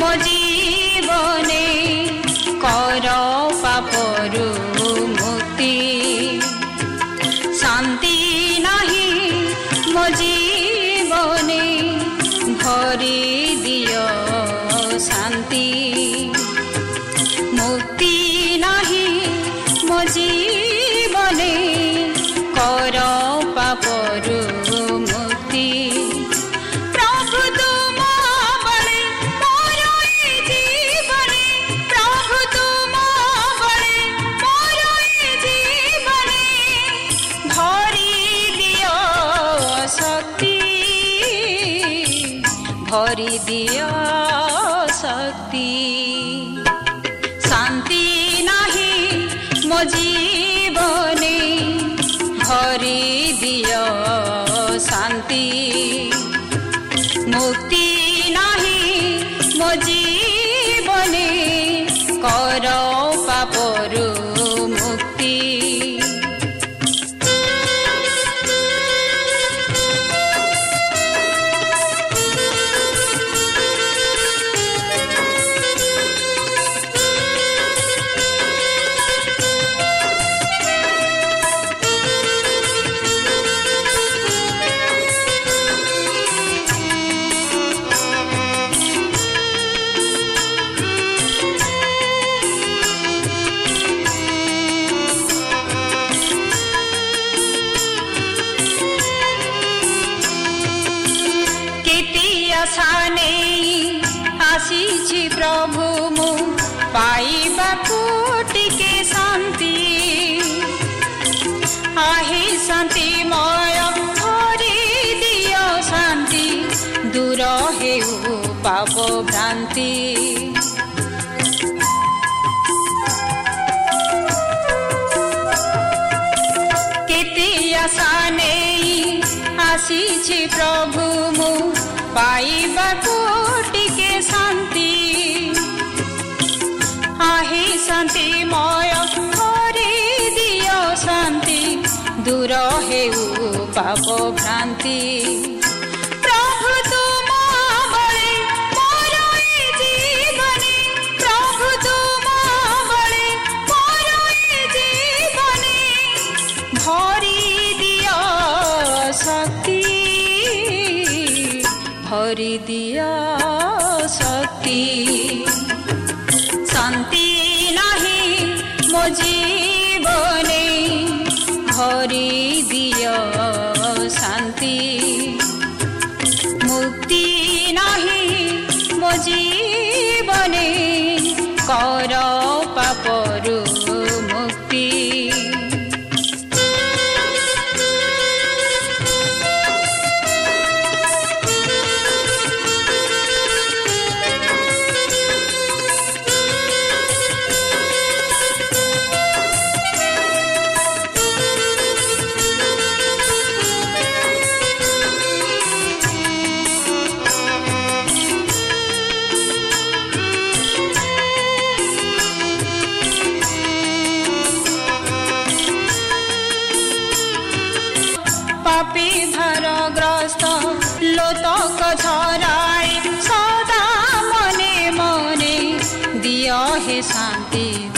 ମୋ 0.00 0.08
ଜୀବନେ 0.24 1.62
ଶାନ୍ତି 55.28 55.67
ଆସିଛି 130.28 130.46
ପ୍ରଭୁ 130.54 131.04
ମୁଁ 131.34 131.68
ପାଇବାକୁ 132.14 133.12
ଟିକେ 133.68 134.08
ଶାନ୍ତି 134.22 134.90
ଆହେ 137.26 137.62
ଶାନ୍ତିମୟ 137.84 138.90
କରି 139.36 139.94
ଦିଅ 140.36 140.76
ଶାନ୍ତି 141.04 141.60
ଦୂର 142.26 142.60
ହେଉ 142.84 143.24
ପାପ 143.74 144.06
ଭ୍ରାନ୍ତି 144.36 144.98
ପ୍ରଭୁ 145.38 145.57
हरिदिया 162.10 163.08
शक्ति 164.18 164.82
शान्ति 166.72 167.26
नहि 167.78 168.44
मो 168.92 169.02
जीवने 169.20 170.64
हरिदि 171.78 172.77
पापी 218.78 219.10
धरग्रस्त 219.32 220.42
लोतक 221.02 221.80
झराए 222.02 223.00
सदा 223.26 223.82
मने 224.28 224.90
मने 224.90 225.56
दिय 226.22 226.50
हे 226.86 227.00
शान्ति। 227.02 227.97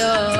ଶାନ୍ତି 0.00 0.39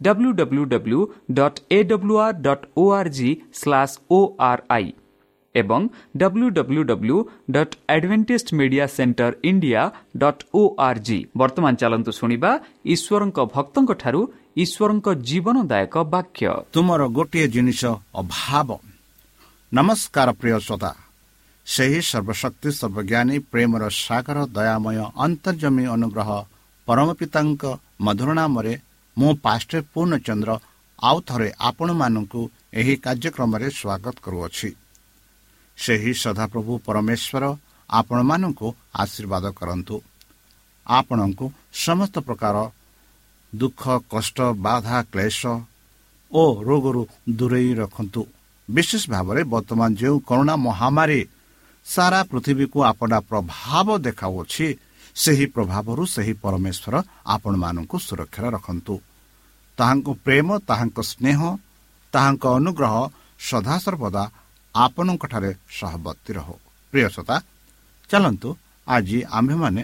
W 0.00 0.30
W 0.32 0.64
W 0.66 1.00
dot 1.32 1.58
A 1.70 1.78
W 1.84 2.14
R 2.18 2.36
dot 2.42 2.64
O 2.76 2.84
R 2.98 3.10
G 3.16 3.30
slash 3.54 3.94
O 4.10 4.20
R 4.42 4.62
I 4.70 4.92
ଏବଂ 5.54 5.82
W 6.16 6.46
W 6.50 6.82
W 6.84 7.16
dot 7.50 7.74
Adventist 7.88 8.48
Media 8.60 8.84
Centre 8.96 9.32
India 9.50 9.82
dot 10.22 10.42
O 10.54 10.62
R 10.86 11.00
G 11.06 11.18
ବର୍ତ୍ତମାନ 11.36 11.72
ଚାଲନ୍ତୁ 11.82 12.10
ଶୁଣିବା 12.12 12.50
ଈଶ୍ୱରଙ୍କ 12.94 13.38
ଭକ୍ତଙ୍କଠାରୁ 13.54 14.20
ଈଶ୍ୱରଙ୍କ 14.64 15.06
ଜୀବନଦାୟକ 15.28 15.94
ବାକ୍ୟ 16.14 16.46
ତୁମର 16.74 17.00
ଗୋଟିଏ 17.16 17.46
ଜିନିଷ 17.54 17.82
ଅଭାବ 18.20 18.68
ନମସ୍କାର 19.72 20.28
ପ୍ରିୟ 20.40 20.58
ଶ୍ରୋତା 20.66 20.92
ସେହି 21.66 22.00
ସର୍ବଶକ୍ତି 22.04 22.68
ସର୍ବଜ୍ଞାନୀ 22.78 23.36
ପ୍ରେମର 23.52 23.82
ସାଗର 23.96 24.38
ଦୟାମୟ 24.56 24.98
ଅନ୍ତର୍ଜମୀ 25.24 25.84
ଅନୁଗ୍ରହ 25.94 26.30
ପରମ 26.88 27.08
ପିତାଙ୍କ 27.20 27.62
ମଧୁର 28.04 28.30
ନାମରେ 28.40 28.74
ମୁଁ 29.18 29.30
ପାଷ୍ଟର 29.44 29.80
ପୂର୍ଣ୍ଣଚନ୍ଦ୍ର 29.94 30.50
ଆଉ 31.02 31.18
ଥରେ 31.28 31.48
ଆପଣମାନଙ୍କୁ 31.68 32.40
ଏହି 32.80 32.94
କାର୍ଯ୍ୟକ୍ରମରେ 33.04 33.68
ସ୍ୱାଗତ 33.78 34.16
କରୁଅଛି। 34.24 34.70
ସେହି 35.78 36.12
ସଦାପ୍ରଭୁ 36.22 36.72
ପରମେଶ୍ୱର 36.86 37.44
ଆପଣମାନଙ୍କୁ 37.90 38.68
ଆଶୀର୍ବାଦ 38.94 39.44
କରନ୍ତୁ। 39.58 39.96
ଆପଣଙ୍କୁ 40.86 41.44
ସମସ୍ତ 41.84 42.16
ପ୍ରକାର 42.26 42.56
ଦୁଃଖ 43.52 43.82
କଷ୍ଟ 44.10 44.38
ବାଧା 44.66 44.98
କ୍ଲେଶ 45.12 45.40
ଓ 46.32 46.42
ରୋଗରୁ 46.68 47.02
ଦୂରେଇ 47.38 47.70
ରଖନ୍ତୁ। 47.74 48.22
ବିଶେଷ 48.68 49.02
ଭାବରେ 49.10 49.42
ବର୍ତ୍ତମାନ 49.44 49.90
ଯେଉଁ 49.94 50.18
କରୋନା 50.28 50.54
ମହାମାରୀ 50.66 51.20
ସାରା 51.86 52.20
ପୃଥିବୀକୁ 52.30 52.78
ଆପଣା 52.90 53.18
ପ୍ରଭାବ 53.30 53.88
ଦେଖାଉଅଛି 54.06 54.66
ସେହି 55.16 55.46
ପ୍ରଭାବରୁ 55.46 56.02
ସେହି 56.14 56.34
ପରମେଶ୍ୱର 56.42 56.94
ଆପଣମାନଙ୍କୁ 57.26 57.96
ସୁରକ୍ଷାରେ 58.06 58.48
ରଖନ୍ତୁ। 58.56 58.94
ତାହାଙ୍କ 59.78 60.08
ପ୍ରେମ 60.24 60.48
ତାହାଙ୍କ 60.68 60.98
ସ୍ନେହ 61.10 61.40
ତାହାଙ୍କ 62.12 62.44
ଅନୁଗ୍ରହ 62.58 62.94
ସଦାସର୍ବଦା 63.40 64.24
ଆପଣଙ୍କଠାରେ 64.74 65.50
ସହବର୍ତ୍ତୀ 65.78 66.32
ରହୁ। 66.38 66.56
ପ୍ରିୟସତା 66.92 67.36
ଚାଲନ୍ତୁ 68.10 68.48
ଆଜି 68.86 69.18
ଆମ୍ଭେମାନେ 69.38 69.82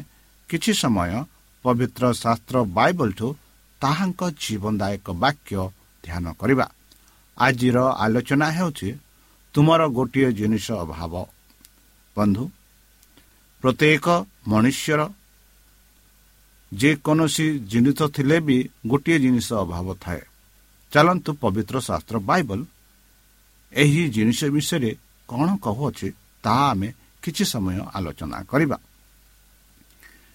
କିଛି 0.49 0.73
ସମୟ 0.83 1.13
ପବିତ୍ର 1.65 2.03
ଶାସ୍ତ୍ର 2.23 2.57
ବାଇବଲଠୁ 2.79 3.29
ତାହାଙ୍କ 3.81 4.21
ଜୀବନଦାୟକ 4.43 5.07
ବାକ୍ୟ 5.25 5.53
ଧ୍ୟାନ 6.05 6.27
କରିବା। 6.41 6.67
ଆଜିର 7.37 7.79
ଆଲୋଚନା 8.05 8.49
ହେଉଛି 8.57 8.89
ତୁମର 9.55 9.81
ଗୋଟିଏ 9.97 10.29
ଜିନିଷ 10.39 10.67
ଅଭାବ। 10.85 11.15
ବନ୍ଧୁ 12.17 12.45
ପ୍ରତ୍ୟେକ 13.63 14.07
ମନୁଷ୍ୟର 14.53 15.01
ଯେକୌଣସି 16.73 17.47
ଜିନିଷ 17.71 17.99
ଥିଲେ 18.17 18.37
ବି 18.41 18.57
ଗୋଟିଏ 18.87 19.19
ଜିନିଷ 19.19 19.49
ଅଭାବ 19.65 19.87
ଥାଏ। 20.05 20.23
ଚାଲନ୍ତୁ 20.93 21.31
ପବିତ୍ର 21.43 21.77
ଶାସ୍ତ୍ର 21.81 22.17
ବାଇବଲ 22.31 22.61
ଏହି 23.73 24.03
ଜିନିଷ 24.11 24.41
ବିଷୟରେ 24.55 24.91
କ'ଣ 25.29 25.49
କହୁଅଛି 25.65 26.09
ତାହା 26.45 26.65
ଆମେ 26.71 26.89
କିଛି 27.23 27.45
ସମୟ 27.45 27.77
ଆଲୋଚନା 27.97 28.39
କରିବା। 28.51 28.79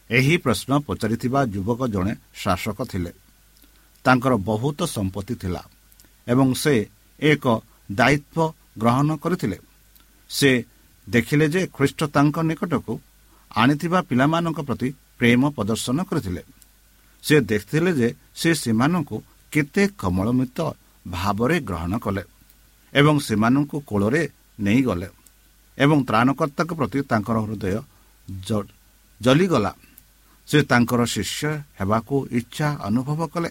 ଏହି 0.10 0.36
ପ୍ରଶ୍ନ 0.38 0.72
ପଚାରିଥିବା 0.88 1.40
ଯୁବକ 1.46 1.80
ଜଣେ 1.88 2.14
ଶାସକ 2.44 2.80
ଥିଲେ। 2.92 3.12
ତାଙ୍କର 4.06 4.34
ବହୁତ 4.50 4.80
ସମ୍ପତ୍ତି 4.96 5.36
ଥିଲା 5.42 5.62
ଏବଂ 6.28 6.48
ସେ 6.54 6.74
ଏକ 7.20 7.46
ଦାୟିତ୍ୱ 7.92 8.54
ଗ୍ରହଣ 8.80 9.10
କରିଥିଲେ। 9.24 9.58
ସେ 10.30 10.50
ଦେଖିଲେ 11.08 11.46
ଯେ 11.50 11.62
ଖ୍ରୀଷ୍ଟ 11.68 12.00
ତାଙ୍କ 12.16 12.36
ନିକଟକୁ 12.50 12.94
ଆଣିଥିବା 13.52 14.00
ପିଲାମାନଙ୍କ 14.02 14.60
ପ୍ରତି 14.62 14.90
ପ୍ରେମ 15.20 15.42
ପ୍ରଦର୍ଶନ 15.56 15.98
କରିଥିଲେ। 16.10 16.42
ସେ 17.24 17.36
ଦେଖିଥିଲେ 17.52 17.92
ଯେ 18.00 18.08
ସେ 18.36 18.50
ସେମାନଙ୍କୁ 18.62 19.16
କେତେ 19.54 19.84
କମଳମିତ 20.02 20.60
ଭାବରେ 21.06 21.58
ଗ୍ରହଣ 21.70 21.94
କଲେ 22.06 22.24
ଏବଂ 22.94 23.16
ସେମାନଙ୍କୁ 23.28 23.78
କୋଳରେ 23.90 24.24
ନେଇଗଲେ 24.66 25.08
ଏବଂ 25.78 25.98
ତ୍ରାଣକର୍ତ୍ତାଙ୍କ 26.08 26.72
ପ୍ରତି 26.80 27.00
ତାଙ୍କର 27.12 27.38
ହୃଦୟ 27.46 27.68
ଜଲିଗଲା। 29.22 29.72
ସେ 30.48 30.58
ତାଙ୍କର 30.72 31.02
ଶିଷ୍ୟ 31.06 31.50
ହେବାକୁ 31.80 32.16
ଇଚ୍ଛା 32.40 32.68
ଅନୁଭବ 32.88 33.20
କଲେ। 33.34 33.50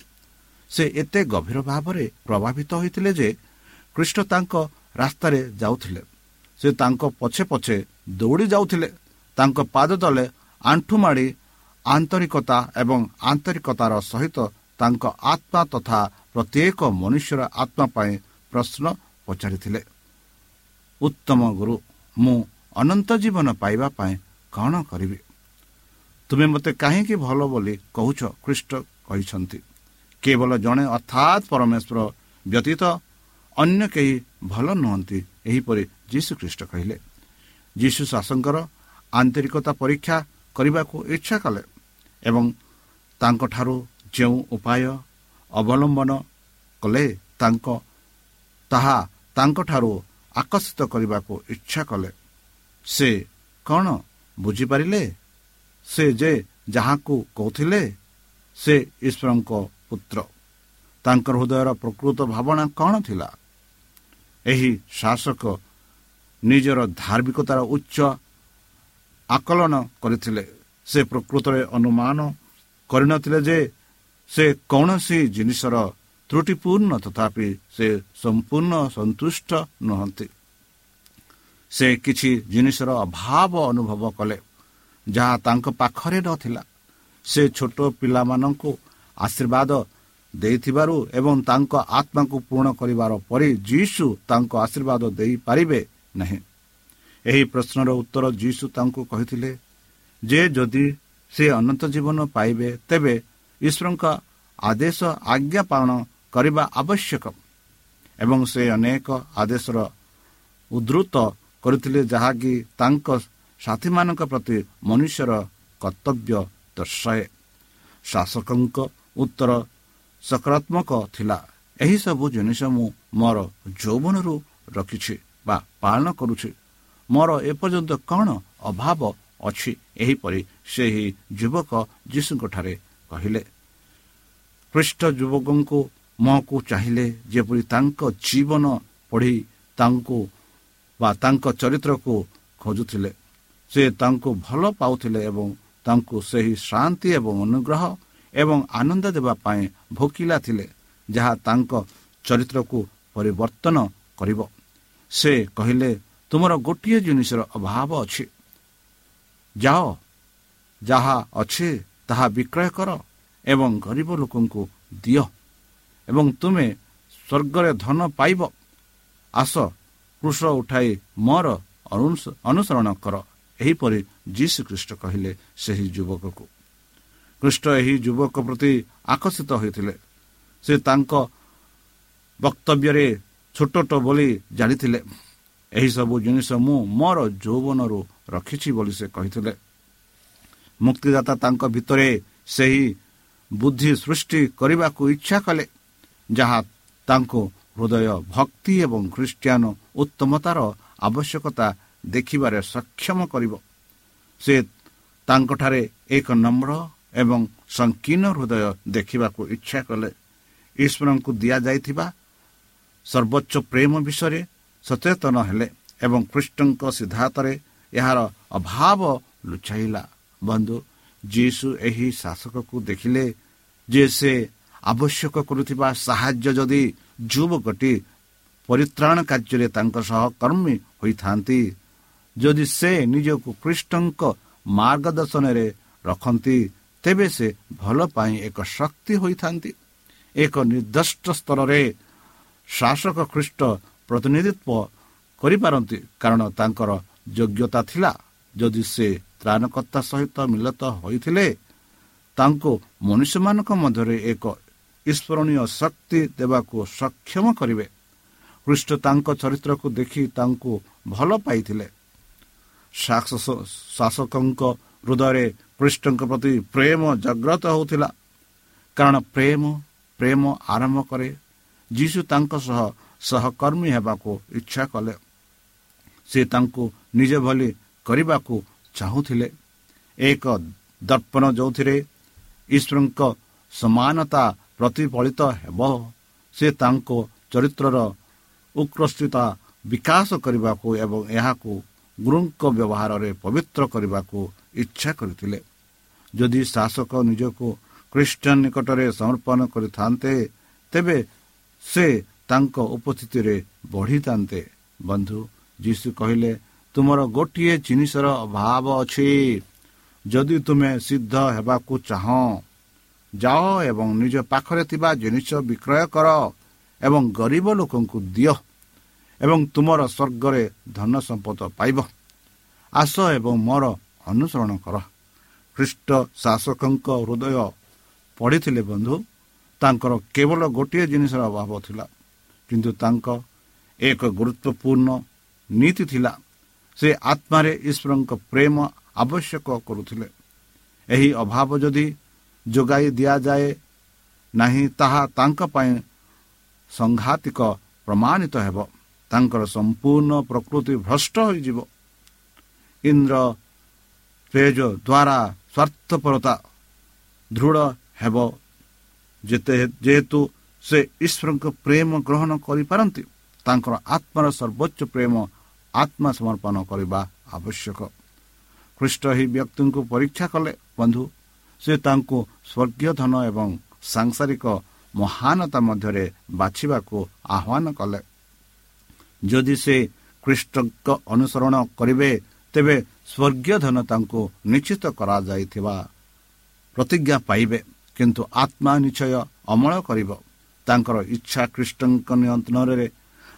ସେ 0.71 0.85
ଏତେ 1.01 1.21
ଗଭୀର 1.33 1.59
ଭାବରେ 1.71 2.05
ପ୍ରଭାବିତ 2.27 2.71
ହୋଇଥିଲେ 2.81 3.11
ଯେ 3.21 3.29
ଖ୍ରୀଷ୍ଟ 3.97 4.19
ତାଙ୍କ 4.33 4.53
ରାସ୍ତାରେ 5.01 5.41
ଯାଉଥିଲେ। 5.61 6.03
ସେ 6.61 6.69
ତାଙ୍କ 6.81 7.03
ପଛେ 7.21 7.43
ପଛେ 7.51 7.77
ଦୌଡ଼ି 8.21 8.47
ଯାଉଥିଲେ। 8.53 8.89
ତାଙ୍କ 9.39 9.59
ପାଦ 9.75 9.91
ତଳେ 10.03 10.25
ଆଣ୍ଠୁ 10.63 10.95
ମାଡ଼ି 11.05 11.27
ଆନ୍ତରିକତା 11.87 12.59
ଏବଂ 12.77 13.01
ଆନ୍ତରିକତାର 13.23 14.01
ସହିତ 14.01 14.39
ତାଙ୍କ 14.79 15.05
ଆତ୍ମା 15.23 15.63
ତଥା 15.65 16.01
ପ୍ରତ୍ୟେକ 16.33 16.81
ମନୁଷ୍ୟର 16.93 17.41
ଆତ୍ମା 17.55 17.87
ପାଇଁ 17.87 18.19
ପ୍ରଶ୍ନ 18.53 18.85
ପଚାରିଥିଲେ। 19.27 19.81
ଉତ୍ତମ 21.01 21.41
ଗୁରୁ 21.55 21.75
ମୁଁ 22.19 22.47
ଅନନ୍ତ 22.77 23.11
ଜୀବନ 23.17 23.49
ପାଇବା 23.53 23.89
ପାଇଁ 23.89 24.15
କ'ଣ 24.53 24.83
କରିବି? 24.83 25.19
ତୁମେ 26.31 26.47
ମୋତେ 26.47 26.71
କାହିଁକି 26.73 27.15
ଭଲ 27.17 27.41
ବୋଲି 27.47 27.75
କହୁଛ? 27.95 28.21
ଖ୍ରୀଷ୍ଟ 28.45 28.71
କହିଛନ୍ତି। 29.07 29.59
କେବଳ 30.23 30.51
ଜଣେ 30.57 30.85
ଅର୍ଥାତ୍ 30.97 31.45
ପରମେଶ୍ୱର 31.51 31.99
ବ୍ୟତୀତ 32.47 32.83
ଅନ୍ୟ 33.57 33.89
କେହି 33.89 34.15
ଭଲ 34.45 34.67
ନୁହନ୍ତି 34.75 35.19
ଏହିପରି 35.47 35.83
ଯୀଶୁ 36.13 36.33
ଖ୍ରୀଷ୍ଟ 36.35 36.61
କହିଲେ। 36.65 36.97
ଯୀଶୁ 37.77 38.03
ଶାସଙ୍କର 38.07 38.57
ଆନ୍ତରିକତା 39.13 39.73
ପରୀକ୍ଷା 39.73 40.17
କରିବାକୁ 40.57 40.97
ଇଚ୍ଛା 41.07 41.39
କଲେ 41.39 41.63
ଏବଂ 42.25 42.45
ତାଙ୍କଠାରୁ 43.21 43.77
ଯେଉଁ 44.15 44.37
ଉପାୟ 44.51 44.83
ଅବଲମ୍ବନ 45.53 46.11
କଲେ 46.83 47.05
ତାଙ୍କ 47.39 47.67
ତାହା 48.71 48.97
ତାଙ୍କଠାରୁ 49.35 49.91
ଆକର୍ଷିତ 50.37 50.81
କରିବାକୁ 50.83 51.33
ଇଚ୍ଛା 51.49 51.83
କଲେ। 51.85 52.11
ସେ 52.87 53.09
କ'ଣ 53.67 53.87
ବୁଝିପାରିଲେ? 54.39 55.03
ସେ 55.87 56.05
ଯେ 56.13 56.33
ଯାହାକୁ 56.69 57.15
କହୁଥିଲେ 57.37 57.83
ସେ 58.57 58.75
ଈଶ୍ୱରଙ୍କ 59.03 59.51
ପୁତ୍ର। 59.89 60.19
ତାଙ୍କର 61.05 61.35
ହୃଦୟର 61.37 61.69
ପ୍ରକୃତ 61.73 62.19
ଭାବନା 62.25 62.65
କ'ଣ 62.79 62.95
ଥିଲା? 63.01 63.29
ଏହି 64.47 64.71
ଶାସକ 65.01 65.43
ନିଜର 66.43 66.79
ଧାର୍ମିକତାର 66.87 67.61
ଉଚ୍ଚ 67.75 67.97
ଆକଳନ 69.29 69.75
କରିଥିଲେ। 70.03 70.45
ସେ 70.87 71.01
ପ୍ରକୃତରେ 71.11 71.61
ଅନୁମାନ 71.77 72.19
କରିନଥିଲେ 72.91 73.41
ଯେ 73.49 73.59
ସେ 74.31 74.45
କୌଣସି 74.69 75.19
ଜିନିଷର 75.29 75.77
ତ୍ରୁଟିପୂର୍ଣ୍ଣ 76.31 76.93
ତଥାପି 77.05 77.49
ସେ 77.77 77.87
ସମ୍ପୂର୍ଣ୍ଣ 78.23 78.75
ସନ୍ତୁଷ୍ଟ 78.97 79.51
ନୁହନ୍ତି। 79.83 80.27
ସେ 81.73 81.87
କିଛି 81.97 82.31
ଜିନିଷର 82.53 82.91
ଅଭାବ 83.05 83.53
ଅନୁଭବ 83.71 84.03
କଲେ 84.19 84.39
ଯାହା 85.07 85.35
ତାଙ୍କ 85.37 85.67
ପାଖରେ 85.81 86.19
ନଥିଲା। 86.21 86.63
ସେ 87.25 87.43
ଛୋଟ 87.49 87.79
ପିଲାମାନଙ୍କୁ 88.01 88.71
ଆଶୀର୍ବାଦ 89.17 89.71
ଦେଇଥିବାରୁ 90.35 90.97
ଏବଂ 91.19 91.37
ତାଙ୍କ 91.43 91.73
ଆତ୍ମାକୁ 91.99 92.37
ପୂରଣ 92.49 92.69
କରିବାର 92.81 93.13
ପରେ 93.29 93.49
ଯୀଶୁ 93.71 94.07
ତାଙ୍କ 94.29 94.53
ଆଶୀର୍ବାଦ 94.57 95.03
ଦେଇପାରିବେ 95.11 95.81
ନାହିଁ। 96.17 96.39
ଏହି 97.25 97.43
ପ୍ରଶ୍ନର 97.45 97.89
ଉତ୍ତର 98.01 98.25
ଯୀଶୁ 98.43 98.65
ତାଙ୍କୁ 98.77 99.01
କହିଥିଲେ 99.05 99.51
ଯେ 100.25 100.41
ଯଦି 100.49 100.85
ସେ 101.33 101.45
ଅନନ୍ତ 101.51 101.83
ଜୀବନ 101.85 102.19
ପାଇବେ 102.35 102.69
ତେବେ 102.89 103.15
ଈଶ୍ୱରଙ୍କ 103.61 104.05
ଆଦେଶ 104.63 104.99
ଆଜ୍ଞା 105.35 105.63
ପାଳନ 105.71 105.91
କରିବା 106.33 106.65
ଆବଶ୍ୟକ 106.75 107.25
ଏବଂ 108.19 108.39
ସେ 108.45 108.63
ଅନେକ 108.71 109.07
ଆଦେଶର 109.37 109.79
ଉଦ୍ଧୃତ 110.71 111.15
କରିଥିଲେ 111.65 112.01
ଯାହାକି 112.05 112.53
ତାଙ୍କ 112.79 113.09
ସାଥୀମାନଙ୍କ 113.61 114.23
ପ୍ରତି 114.25 114.57
ମନୁଷ୍ୟର 114.85 115.33
କର୍ତ୍ତବ୍ୟ 115.81 116.39
ଦର୍ଶାଏ। 116.77 117.25
ଶାସକଙ୍କ 118.05 118.77
ଉତ୍ତର 119.17 119.51
ସକାରାତ୍ମକ 120.23 120.91
ଥିଲା। 121.15 121.39
ଏହିସବୁ 121.81 122.25
ଜିନିଷ 122.31 122.61
ମୁଁ 122.75 122.87
ମୋର 123.15 123.39
ଯୌବନରୁ 123.83 124.35
ରଖିଛି 124.77 125.15
ବା 125.47 125.57
ପାଳନ 125.81 126.07
କରୁଛି। 126.13 126.51
ମୋର 127.09 127.31
ଏପର୍ଯ୍ୟନ୍ତ 127.51 127.93
କ'ଣ 128.11 128.29
ଅଭାବ 128.63 129.01
ଅଛି। 129.41 129.73
ଏହିପରି 129.97 130.41
ସେହି 130.73 131.05
ଯୁବକ 131.41 131.71
ଯୀଶୁଙ୍କଠାରେ 132.13 132.75
କହିଲେ 133.11 133.43
ଖ୍ରୀଷ୍ଟ 134.75 135.01
ଯୁବକଙ୍କୁ 135.21 135.79
ମୁହଁକୁ 136.19 136.57
ଚାହିଁଲେ 136.71 137.07
ଯେପରି 137.33 137.63
ତାଙ୍କ 137.73 138.01
ଜୀବନ 138.27 138.65
ପଢ଼ି 139.11 139.35
ତାଙ୍କୁ 139.79 140.19
ବା 141.01 141.11
ତାଙ୍କ 141.23 141.45
ଚରିତ୍ରକୁ 141.61 142.15
ଖୋଜୁଥିଲେ 142.61 143.11
ସେ 143.71 143.83
ତାଙ୍କୁ 144.01 144.29
ଭଲ 144.47 144.63
ପାଉଥିଲେ 144.81 145.21
ଏବଂ 145.31 145.47
ତାଙ୍କୁ 145.87 146.17
ସେହି 146.31 146.55
ଶାନ୍ତି 146.69 147.09
ଏବଂ 147.19 147.35
ଅନୁଗ୍ରହ 147.45 147.83
ଏବଂ 148.35 148.59
ଆନନ୍ଦ 148.81 149.05
ଦେବା 149.17 149.35
ପାଇଁ 149.45 149.63
ଭୋକିଲା 149.93 150.37
ଥିଲେ 150.39 150.67
ଯାହା 151.09 151.33
ତାଙ୍କ 151.47 151.73
ଚରିତ୍ରକୁ 152.25 152.79
ପରିବର୍ତ୍ତନ 153.15 153.77
କରିବ। 154.19 154.41
ସେ 155.11 155.33
କହିଲେ 155.57 155.91
ତୁମର 156.31 156.53
ଗୋଟିଏ 156.67 156.99
ଜିନିଷର 157.07 157.41
ଅଭାବ 157.57 157.91
ଅଛି। 158.05 158.25
ଯାଅ 159.57 159.87
ଯାହା 160.83 161.17
ଅଛି 161.33 161.69
ତାହା 162.09 162.27
ବିକ୍ରୟ 162.37 162.69
କର 162.77 162.91
ଏବଂ 163.45 163.71
ଗରିବ 163.85 164.09
ଲୋକଙ୍କୁ 164.23 164.63
ଦିଅ 165.05 165.25
ଏବଂ 166.09 166.27
ତୁମେ 166.41 166.67
ସ୍ୱର୍ଗରେ 167.15 167.71
ଧନ 167.85 167.99
ପାଇବ। 168.19 168.41
ଆସ 169.35 169.55
କୃଷ 170.23 170.41
ଉଠାଇ 170.61 170.89
ମୋର 171.19 171.47
ଅନୁସରଣ 172.49 172.89
କର। 173.05 173.15
ଏହିପରି 173.61 173.99
ଯୀଶୁ 174.37 174.61
ଖ୍ରୀଷ୍ଟ 174.69 174.91
କହିଲେ 175.03 175.31
ସେହି 175.57 175.87
ଯୁବକକୁ। 175.97 176.45
ଖ୍ରୀଷ୍ଟ 177.43 177.65
ଏହି 177.81 177.95
ଯୁବକ 178.05 178.35
ପ୍ରତି 178.47 178.73
ଆକର୍ଷିତ 179.15 179.51
ହୋଇଥିଲେ। 179.61 179.95
ସେ 180.65 180.75
ତାଙ୍କ 180.87 181.13
ବକ୍ତବ୍ୟରେ 182.41 183.07
ଛୋଟ 183.55 183.75
ବୋଲି 184.07 184.29
ଜାଣିଥିଲେ 184.59 184.99
ଏହିସବୁ 185.73 186.15
ଜିନିଷ 186.25 186.49
ମୁଁ 186.67 186.79
ମୋର 186.99 187.19
ଯୌବନରୁ 187.45 188.01
ରଖିଛି 188.29 188.71
ବୋଲି 188.73 188.93
ସେ 188.93 189.07
କହିଥିଲେ। 189.09 189.53
ମୁକ୍ତିଦାତା 190.81 191.35
ତାଙ୍କ 191.35 191.63
ଭିତରେ 191.69 192.09
ସେହି 192.47 192.85
ବୁଦ୍ଧି 193.51 193.91
ସୃଷ୍ଟି 193.97 194.41
କରିବାକୁ 194.59 195.03
ଇଚ୍ଛା 195.11 195.39
କଲେ 195.47 195.65
ଯାହା 196.33 196.59
ତାଙ୍କୁ 197.09 197.41
ହୃଦୟ 197.79 198.07
ଭକ୍ତି 198.29 198.75
ଏବଂ 198.87 199.03
ଖ୍ରୀଷ୍ଟିଆନ 199.11 199.65
ଉତ୍ତମତାର 199.97 200.59
ଆବଶ୍ୟକତା 201.01 201.67
ଦେଖିବାରେ 202.07 202.59
ସକ୍ଷମ 202.63 203.19
କରିବ। 203.27 203.53
ସେ 204.41 204.55
ତାଙ୍କଠାରେ 205.29 205.83
ଏକ 206.11 206.27
ନମ୍ର 206.45 206.71
ଏବଂ 207.15 207.41
ସଂକୀର୍ଣ୍ଣ 207.69 208.27
ହୃଦୟ 208.37 208.65
ଦେଖିବାକୁ 208.89 209.41
ଇଚ୍ଛା 209.55 209.81
କଲେ। 209.89 210.11
ଈଶ୍ୱରଙ୍କୁ 210.79 211.31
ଦିଆଯାଇଥିବା 211.43 212.07
ସର୍ବୋଚ୍ଚ 213.07 213.53
ପ୍ରେମ 213.73 213.93
ବିଷୟରେ 214.07 214.41
ସଚେତନ 214.85 215.37
ହେଲେ 215.49 215.67
ଏବଂ 216.03 216.21
ଖ୍ରୀଷ୍ଟଙ୍କ 216.33 216.83
ସିଦ୍ଧାନ୍ତରେ 216.91 217.53
ଏହାର 217.99 218.19
ଅଭାବ 218.59 219.01
ଲୁଚାଇଲା। 219.51 220.03
ବନ୍ଧୁ 220.43 220.77
ଯୀଶୁ 221.25 221.69
ଏହି 221.89 222.09
ଶାସକକୁ 222.21 222.77
ଦେଖିଲେ 222.89 223.25
ଯେ 223.89 224.05
ସେ 224.19 224.33
ଆବଶ୍ୟକ 224.93 225.35
କରୁଥିବା 225.49 225.89
ସାହାଯ୍ୟ 226.07 226.51
ଯଦି 226.59 226.83
ଯୁବକଟି 227.33 227.93
ପରିତ୍ରାଣ 228.69 229.17
କାର୍ଯ୍ୟରେ 229.31 229.67
ତାଙ୍କ 229.77 229.97
ସହ 230.11 230.23
କର୍ମୀ 230.41 230.75
ହୋଇଥାନ୍ତି 231.01 231.61
ଯଦି 232.37 232.65
ସେ 232.79 232.93
ନିଜକୁ 233.15 233.51
ଖ୍ରୀଷ୍ଟଙ୍କ 233.63 234.23
ମାର୍ଗଦର୍ଶନରେ 234.67 235.67
ରଖନ୍ତି 236.05 236.57
ତେବେ 237.05 237.27
ସେ 237.37 237.47
ଭଲ 237.81 237.99
ପାଇଁ 238.17 238.35
ଏକ 238.49 238.57
ଶକ୍ତି 238.77 239.15
ହୋଇଥାନ୍ତି। 239.23 239.71
ଏକ 240.37 240.55
ନିର୍ଦ୍ଦିଷ୍ଟ 240.71 241.27
ସ୍ତରରେ 241.41 241.83
ଶାସକ 242.69 243.19
ଖ୍ରୀଷ୍ଟ 243.33 243.61
ପ୍ରତିନିଧିତ୍ୱ 244.09 244.89
କରିପାରନ୍ତି 245.41 245.99
କାରଣ 246.21 246.43
ତାଙ୍କର 246.59 246.91
ଯୋଗ୍ୟତା 247.27 247.81
ଥିଲା 247.91 248.13
ଯଦି 248.55 248.83
ସେ 248.95 249.09
ତ୍ରାଣକର୍ତ୍ତା 249.41 250.01
ସହିତ 250.11 250.37
ମିଳିତ 250.53 250.83
ହୋଇଥିଲେ 251.03 251.47
ତାଙ୍କୁ 252.39 252.71
ମନୁଷ୍ୟମାନଙ୍କ 253.09 253.71
ମଧ୍ୟରେ 253.83 254.17
ଏକ 254.33 254.45
ଈଶ୍ୱରଣୀୟ 255.07 255.65
ଶକ୍ତି 255.81 256.21
ଦେବାକୁ 256.39 256.77
ସକ୍ଷମ 256.99 257.45
କରିବେ। 257.59 257.87
ଖ୍ରୀଷ୍ଟ 258.67 258.91
ତାଙ୍କ 259.05 259.27
ଚରିତ୍ରକୁ 259.41 259.87
ଦେଖି 259.99 260.23
ତାଙ୍କୁ 260.37 260.73
ଭଲ 261.09 261.31
ପାଇଥିଲେ। 261.47 261.87
ଶାସକଙ୍କ 262.95 264.63
ହୃଦୟରେ 265.05 265.47
ଖ୍ରୀଷ୍ଟଙ୍କ 265.79 266.21
ପ୍ରତି 266.31 266.53
ପ୍ରେମ 266.75 267.03
ଜାଗ୍ରତ 267.25 267.65
ହେଉଥିଲା। 267.75 268.09
କାରଣ 268.97 269.17
ପ୍ରେମ 269.35 269.63
ପ୍ରେମ 270.21 270.43
ଆରମ୍ଭ 270.75 270.99
କରେ 271.11 271.29
ଯୀଶୁ 271.91 272.21
ତାଙ୍କ 272.31 272.53
ସହ 272.67 272.81
ସହକର୍ମୀ 273.21 273.91
ହେବାକୁ 273.97 274.31
ଇଚ୍ଛା 274.59 274.85
କଲେ। 274.93 275.15
ସେ 276.29 276.41
ତାଙ୍କୁ 276.53 276.83
ନିଜ 277.15 277.33
ଭଳି 277.45 277.69
କରିବାକୁ 278.07 278.55
ଚାହୁଁଥିଲେ। 278.95 279.49
ଏକ 280.19 280.45
ଦର୍ପଣ 281.03 281.43
ଯେଉଁଥିରେ 281.59 281.97
ଈଶ୍ୱରଙ୍କ 282.77 283.21
ସମାନତା 283.73 284.45
ପ୍ରତିଫଳିତ 284.79 285.41
ହେବ 285.63 285.81
ସେ 286.57 286.67
ତାଙ୍କ 286.81 287.09
ଚରିତ୍ରର 287.53 287.97
ଉତ୍କୃଷ୍ଟତା 288.75 289.45
ବିକାଶ 289.91 290.29
କରିବାକୁ 290.45 290.89
ଏବଂ 291.05 291.21
ଏହାକୁ 291.39 291.73
ଗୁରୁଙ୍କ 292.19 292.63
ବ୍ୟବହାରରେ 292.79 293.31
ପବିତ୍ର 293.43 293.83
କରିବାକୁ 293.95 294.39
ଇଚ୍ଛା 294.83 295.11
କରିଥିଲେ। 295.19 295.59
ଯଦି 296.35 296.61
ଶାସକ 296.75 297.13
ନିଜକୁ 297.31 297.67
ଖ୍ରୀଷ୍ଟିଆନ 298.13 298.59
ନିକଟରେ 298.65 299.07
ସମର୍ପଣ 299.19 299.59
କରିଥାନ୍ତେ 299.75 300.33
ତେବେ 300.93 301.17
ସେ 301.85 302.07
ତାଙ୍କ 302.49 302.77
ଉପସ୍ଥିତିରେ 302.97 303.57
ବଢ଼ିଥାନ୍ତେ। 303.93 304.61
ବନ୍ଧୁ 305.01 305.39
ଯୀଶୁ 305.79 306.09
କହିଲେ 306.21 306.53
ତୁମର 306.95 307.21
ଗୋଟିଏ 307.37 307.75
ଜିନିଷର 307.87 308.27
ଅଭାବ 308.45 308.87
ଅଛି। 309.03 309.29
ଯଦି 310.25 310.57
ତୁମେ 310.67 310.91
ସିଦ୍ଧ 311.07 311.35
ହେବାକୁ 311.57 311.93
ଚାହଁ 312.09 312.45
ଯାଅ 313.33 313.67
ଏବଂ 313.91 314.07
ନିଜ 314.21 314.35
ପାଖରେ 314.51 314.83
ଥିବା 314.91 315.11
ଜିନିଷ 315.23 315.49
ବିକ୍ରୟ 315.69 316.05
କର 316.15 316.29
ଏବଂ 317.01 317.23
ଗରିବ 317.39 317.67
ଲୋକଙ୍କୁ 317.79 318.19
ଦିଅ 318.37 318.55
ଏବଂ 319.41 319.59
ତୁମର 319.75 320.01
ସ୍ୱର୍ଗରେ 320.17 320.63
ଧନ 320.97 321.13
ସମ୍ପଦ 321.29 321.61
ପାଇବ। 321.79 321.99
ଆସ 322.93 323.15
ଏବଂ 323.39 323.55
ମୋର 323.67 323.85
ଅନୁସରଣ 324.31 324.71
କର। 324.85 324.97
ଖ୍ରୀଷ୍ଟ 325.77 326.09
ଶାସକଙ୍କ 326.43 327.07
ହୃଦୟ 327.23 327.57
ପଢ଼ିଥିଲେ 328.39 328.83
ବନ୍ଧୁ 328.91 329.15
ତାଙ୍କର 329.81 330.13
କେବଳ 330.35 330.61
ଗୋଟିଏ 330.77 331.05
ଜିନିଷର 331.13 331.43
ଅଭାବ 331.51 331.71
ଥିଲା 331.87 332.05
କିନ୍ତୁ 332.71 332.91
ତାଙ୍କ 333.03 333.27
ଏକ 334.01 334.21
ଗୁରୁତ୍ୱପୂର୍ଣ୍ଣ 334.39 335.09
ନୀତି 335.71 336.05
ଥିଲା। 336.13 336.33
ସେ 336.99 337.09
ଆତ୍ମାରେ 337.33 337.73
ଈଶ୍ୱରଙ୍କ 337.91 338.31
ପ୍ରେମ 338.51 338.77
ଆବଶ୍ୟକ 339.17 339.67
କରୁଥିଲେ। 339.89 340.29
ଏହି 341.09 341.29
ଅଭାବ 341.43 341.71
ଯଦି 341.79 342.07
ଯୋଗାଇ 342.67 343.07
ଦିଆଯାଏ 343.11 343.69
ନାହିଁ 344.55 344.85
ତାହା 344.99 345.23
ତାଙ୍କ 345.37 345.61
ପାଇଁ 345.75 345.93
ସଂଘାତିକ 346.91 347.59
ପ୍ରମାଣିତ 348.07 348.55
ହେବ। 348.67 348.79
ତାଙ୍କର 349.31 349.63
ସମ୍ପୂର୍ଣ୍ଣ 349.67 350.33
ପ୍ରକୃତି 350.51 350.95
ଭ୍ରଷ୍ଟ 350.97 351.37
ହୋଇଯିବ। 351.39 351.79
ଇନ୍ଦ୍ର 353.05 353.35
ତେଜ 354.55 354.79
ଦ୍ୱାରା 355.07 355.39
ସ୍ୱାର୍ଥପରତା 355.75 356.55
ଦୃଢ଼ 357.51 357.87
ହେବ। 358.21 358.37
ଯେତେ 359.45 359.75
ଯେହେତୁ 360.05 360.41
ସେ 360.85 360.99
ଈଶ୍ୱରଙ୍କ 361.21 361.65
ପ୍ରେମ 361.85 362.11
ଗ୍ରହଣ 362.29 362.51
କରିପାରନ୍ତି 362.67 363.23
ତାଙ୍କର 363.67 363.95
ଆତ୍ମାର 364.07 364.47
ସର୍ବୋଚ୍ଚ 364.51 365.01
ପ୍ରେମ 365.15 365.35
ଆତ୍ମା 365.95 366.31
ସମର୍ପଣ 366.33 366.75
କରିବା 366.83 367.21
ଆବଶ୍ୟକ। 367.53 368.01
ଖ୍ରୀଷ୍ଟ 368.99 369.23
ଏହି 369.27 369.45
ବ୍ୟକ୍ତିଙ୍କୁ 369.47 370.01
ପରୀକ୍ଷା 370.03 370.47
କଲେ। 370.47 370.73
ବନ୍ଧୁ 370.99 371.23
ସେ 371.83 371.93
ତାଙ୍କୁ 371.97 372.39
ସ୍ୱର୍ଗୀୟ 372.71 373.13
ଧନ 373.21 373.33
ଏବଂ 373.51 373.69
ସାଂସାରିକ 374.03 374.65
ମହାନତା 375.15 375.81
ମଧ୍ୟରେ 375.81 376.25
ବାଛିବାକୁ 376.51 377.17
ଆହ୍ୱାନ 377.47 377.87
କଲେ। 377.93 378.21
ଯଦି 379.45 379.77
ସେ 379.77 379.97
ଖ୍ରୀଷ୍ଟଙ୍କ 380.45 381.09
ଅନୁସରଣ 381.29 381.75
କରିବେ 381.99 382.31
ତେବେ 382.75 382.97
ସ୍ୱର୍ଗୀୟ 383.33 383.77
ଧନ 383.79 383.97
ତାଙ୍କୁ 384.03 384.41
ନିଶ୍ଚିତ 384.67 385.05
କରାଯାଇଥିବା 385.19 385.97
ପ୍ରତିଜ୍ଞା 386.97 387.37
ପାଇବେ। 387.39 387.79
କିନ୍ତୁ 388.17 388.43
ଆତ୍ମା 388.55 388.93
ନିଶ୍ଚୟ 388.99 389.33
ଅମଳ 389.69 389.93
କରିବ। 390.01 390.31
ତାଙ୍କର 390.87 391.17
ଇଚ୍ଛା 391.37 391.63
ଖ୍ରୀଷ୍ଟଙ୍କ 391.67 392.29
ନିୟନ୍ତ୍ରଣରେ 392.43 393.07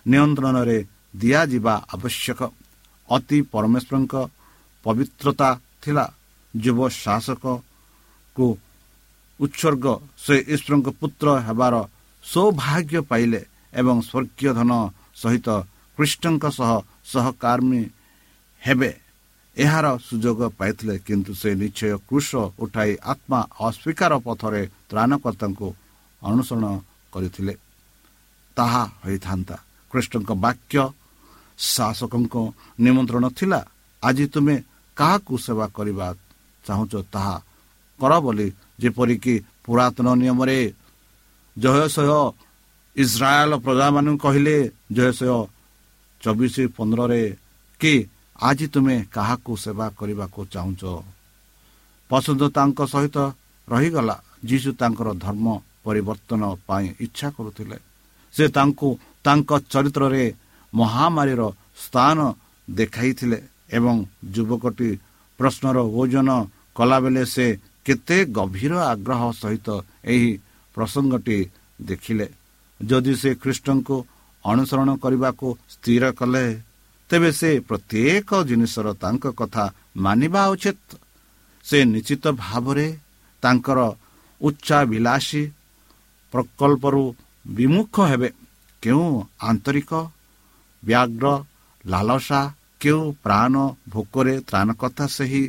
ନିୟନ୍ତ୍ରଣରେ 0.07 0.79
ଦିଆଯିବା 1.21 1.75
ଆବଶ୍ୟକ। 1.95 2.41
ଅତି 3.09 3.39
ପରମେଶ୍ୱରଙ୍କ 3.53 4.15
ପବିତ୍ରତା 4.85 5.51
ଥିଲା 5.83 6.05
ଯୁବ 6.55 6.79
ଶାସକକୁ 7.03 8.47
ଉତ୍ସର୍ଗ। 9.41 9.87
ସେ 10.25 10.35
ଈଶ୍ୱରଙ୍କ 10.55 10.89
ପୁତ୍ର 11.01 11.27
ହେବାର 11.47 11.75
ସୌଭାଗ୍ୟ 12.25 13.01
ପାଇଲେ 13.11 13.41
ଏବଂ 13.81 13.97
ସ୍ୱର୍ଗୀୟ 14.09 14.51
ଧନ 14.59 14.73
ସହିତ 15.23 15.49
ଖ୍ରୀଷ୍ଟଙ୍କ 15.99 16.45
ସହ 16.59 16.71
ସହକର୍ମୀ 17.13 17.83
ହେବେ। 18.63 18.91
ଏହାର 19.57 19.87
ସୁଯୋଗ 20.09 20.41
ପାଇଥିଲେ 20.59 20.95
କିନ୍ତୁ 21.07 21.33
ସେ 21.41 21.51
ନିଶ୍ଚୟ 21.63 21.93
କୃଷ 22.09 22.31
ଉଠାଇ 22.63 22.93
ଆତ୍ମା 23.13 23.41
ଅସ୍ୱୀକାର 23.67 24.13
ପଥରେ 24.27 24.63
ତ୍ରାଣକର୍ତ୍ତାଙ୍କୁ 24.91 25.69
ଅନୁସରଣ 26.23 26.67
କରିଥିଲେ। 27.13 27.55
ତାହା 28.57 28.83
ହୋଇଥାନ୍ତା। 29.05 29.57
କୃଷ୍ଣଙ୍କ 29.91 30.31
ବାକ୍ୟ 30.45 30.77
ଶାସକଙ୍କ 31.59 32.35
ନିମନ୍ତ୍ରଣ 32.81 33.25
ଥିଲା 33.39 33.61
ଆଜି 34.05 34.27
ତୁମେ 34.27 34.55
କାହାକୁ 34.97 35.35
ସେବା 35.39 35.67
କରିବା 35.69 36.07
ଚାହୁଁଛ 36.65 36.95
ତାହା 37.13 37.37
କର 38.01 38.13
ବୋଲି 38.21 38.49
ଯେପରିକି 38.81 39.35
ପୁରାତନ 39.65 40.07
ନିୟମରେ 40.15 40.59
ଜୟଶୟ 41.57 42.11
ଇସ୍ରାଏଲ 42.97 43.53
ପ୍ରଜାମାନଙ୍କୁ 43.57 44.19
କହିଲେ 44.19 44.57
ଜୟଶୟ 44.93 45.47
ଚବିଶ 46.23 46.55
ପନ୍ଦରରେ 46.77 47.37
କି 47.81 47.95
ଆଜି 48.41 48.67
ତୁମେ 48.67 48.97
କାହାକୁ 49.13 49.53
ସେବା 49.57 49.87
କରିବାକୁ 49.91 50.41
ଚାହୁଁଛ? 50.47 50.83
ପସନ୍ଦ 52.11 52.43
ତାଙ୍କ 52.57 52.79
ସହିତ 52.87 53.17
ରହିଗଲା 53.69 54.17
ଯୀଶୁ 54.45 54.71
ତାଙ୍କର 54.73 55.09
ଧର୍ମ 55.15 55.47
ପରିବର୍ତ୍ତନ 55.85 56.43
ପାଇଁ 56.67 56.89
ଇଚ୍ଛା 57.01 57.29
କରୁଥିଲେ। 57.31 57.79
ସେ 58.35 58.45
ତାଙ୍କୁ 58.49 58.89
ତାଙ୍କ 59.25 59.51
ଚରିତ୍ରରେ 59.73 60.25
ମହାମାରୀର 60.75 61.43
ସ୍ଥାନ 61.85 62.19
ଦେଖାଇଥିଲେ 62.69 63.39
ଏବଂ 63.71 63.97
ଯୁବକଟି 64.35 64.91
ପ୍ରଶ୍ନର 65.39 65.79
ଓଜନ 66.01 66.29
କଲାବେଳେ 66.75 67.25
ସେ 67.25 67.47
କେତେ 67.85 68.19
ଗଭୀର 68.37 68.73
ଆଗ୍ରହ 68.93 69.23
ସହିତ 69.33 69.69
ଏହି 70.05 70.31
ପ୍ରସଙ୍ଗଟି 70.75 71.39
ଦେଖିଲେ। 71.81 72.27
ଯଦି 72.81 73.15
ସେ 73.15 73.31
ଖ୍ରୀଷ୍ଟଙ୍କୁ 73.35 73.97
ଅନୁସରଣ 74.45 74.89
କରିବାକୁ 74.97 75.47
ସ୍ଥିର 75.75 76.05
କଲେ 76.13 76.47
ତେବେ 77.11 77.31
ସେ 77.33 77.51
ପ୍ରତ୍ୟେକ 77.69 78.31
ଜିନିଷର 78.49 78.87
ତାଙ୍କ 79.03 79.25
କଥା 79.31 79.65
ମାନିବା 79.97 80.43
ଉଚିତ। 80.49 80.89
ସେ 81.65 81.79
ନିଶ୍ଚିତ 81.85 82.25
ଭାବରେ 82.43 82.87
ତାଙ୍କର 83.43 83.79
ଉଚ୍ଚାଭିଳାଷୀ 84.41 85.43
ପ୍ରକଳ୍ପରୁ 86.33 87.03
ବିମୁଖ 87.47 87.95
ହେବେ। 88.11 88.31
କେଉଁ 88.83 89.25
ଆନ୍ତରିକ 89.43 89.91
ବ୍ୟାଘ୍ର 90.87 91.27
ଲାଲସା 91.85 92.41
କେଉଁ 92.81 93.05
ପ୍ରାଣ 93.25 93.55
ଭୋକରେ 93.89 94.35
ତ୍ରାଣକଥା 94.49 95.07
ସେହି 95.09 95.43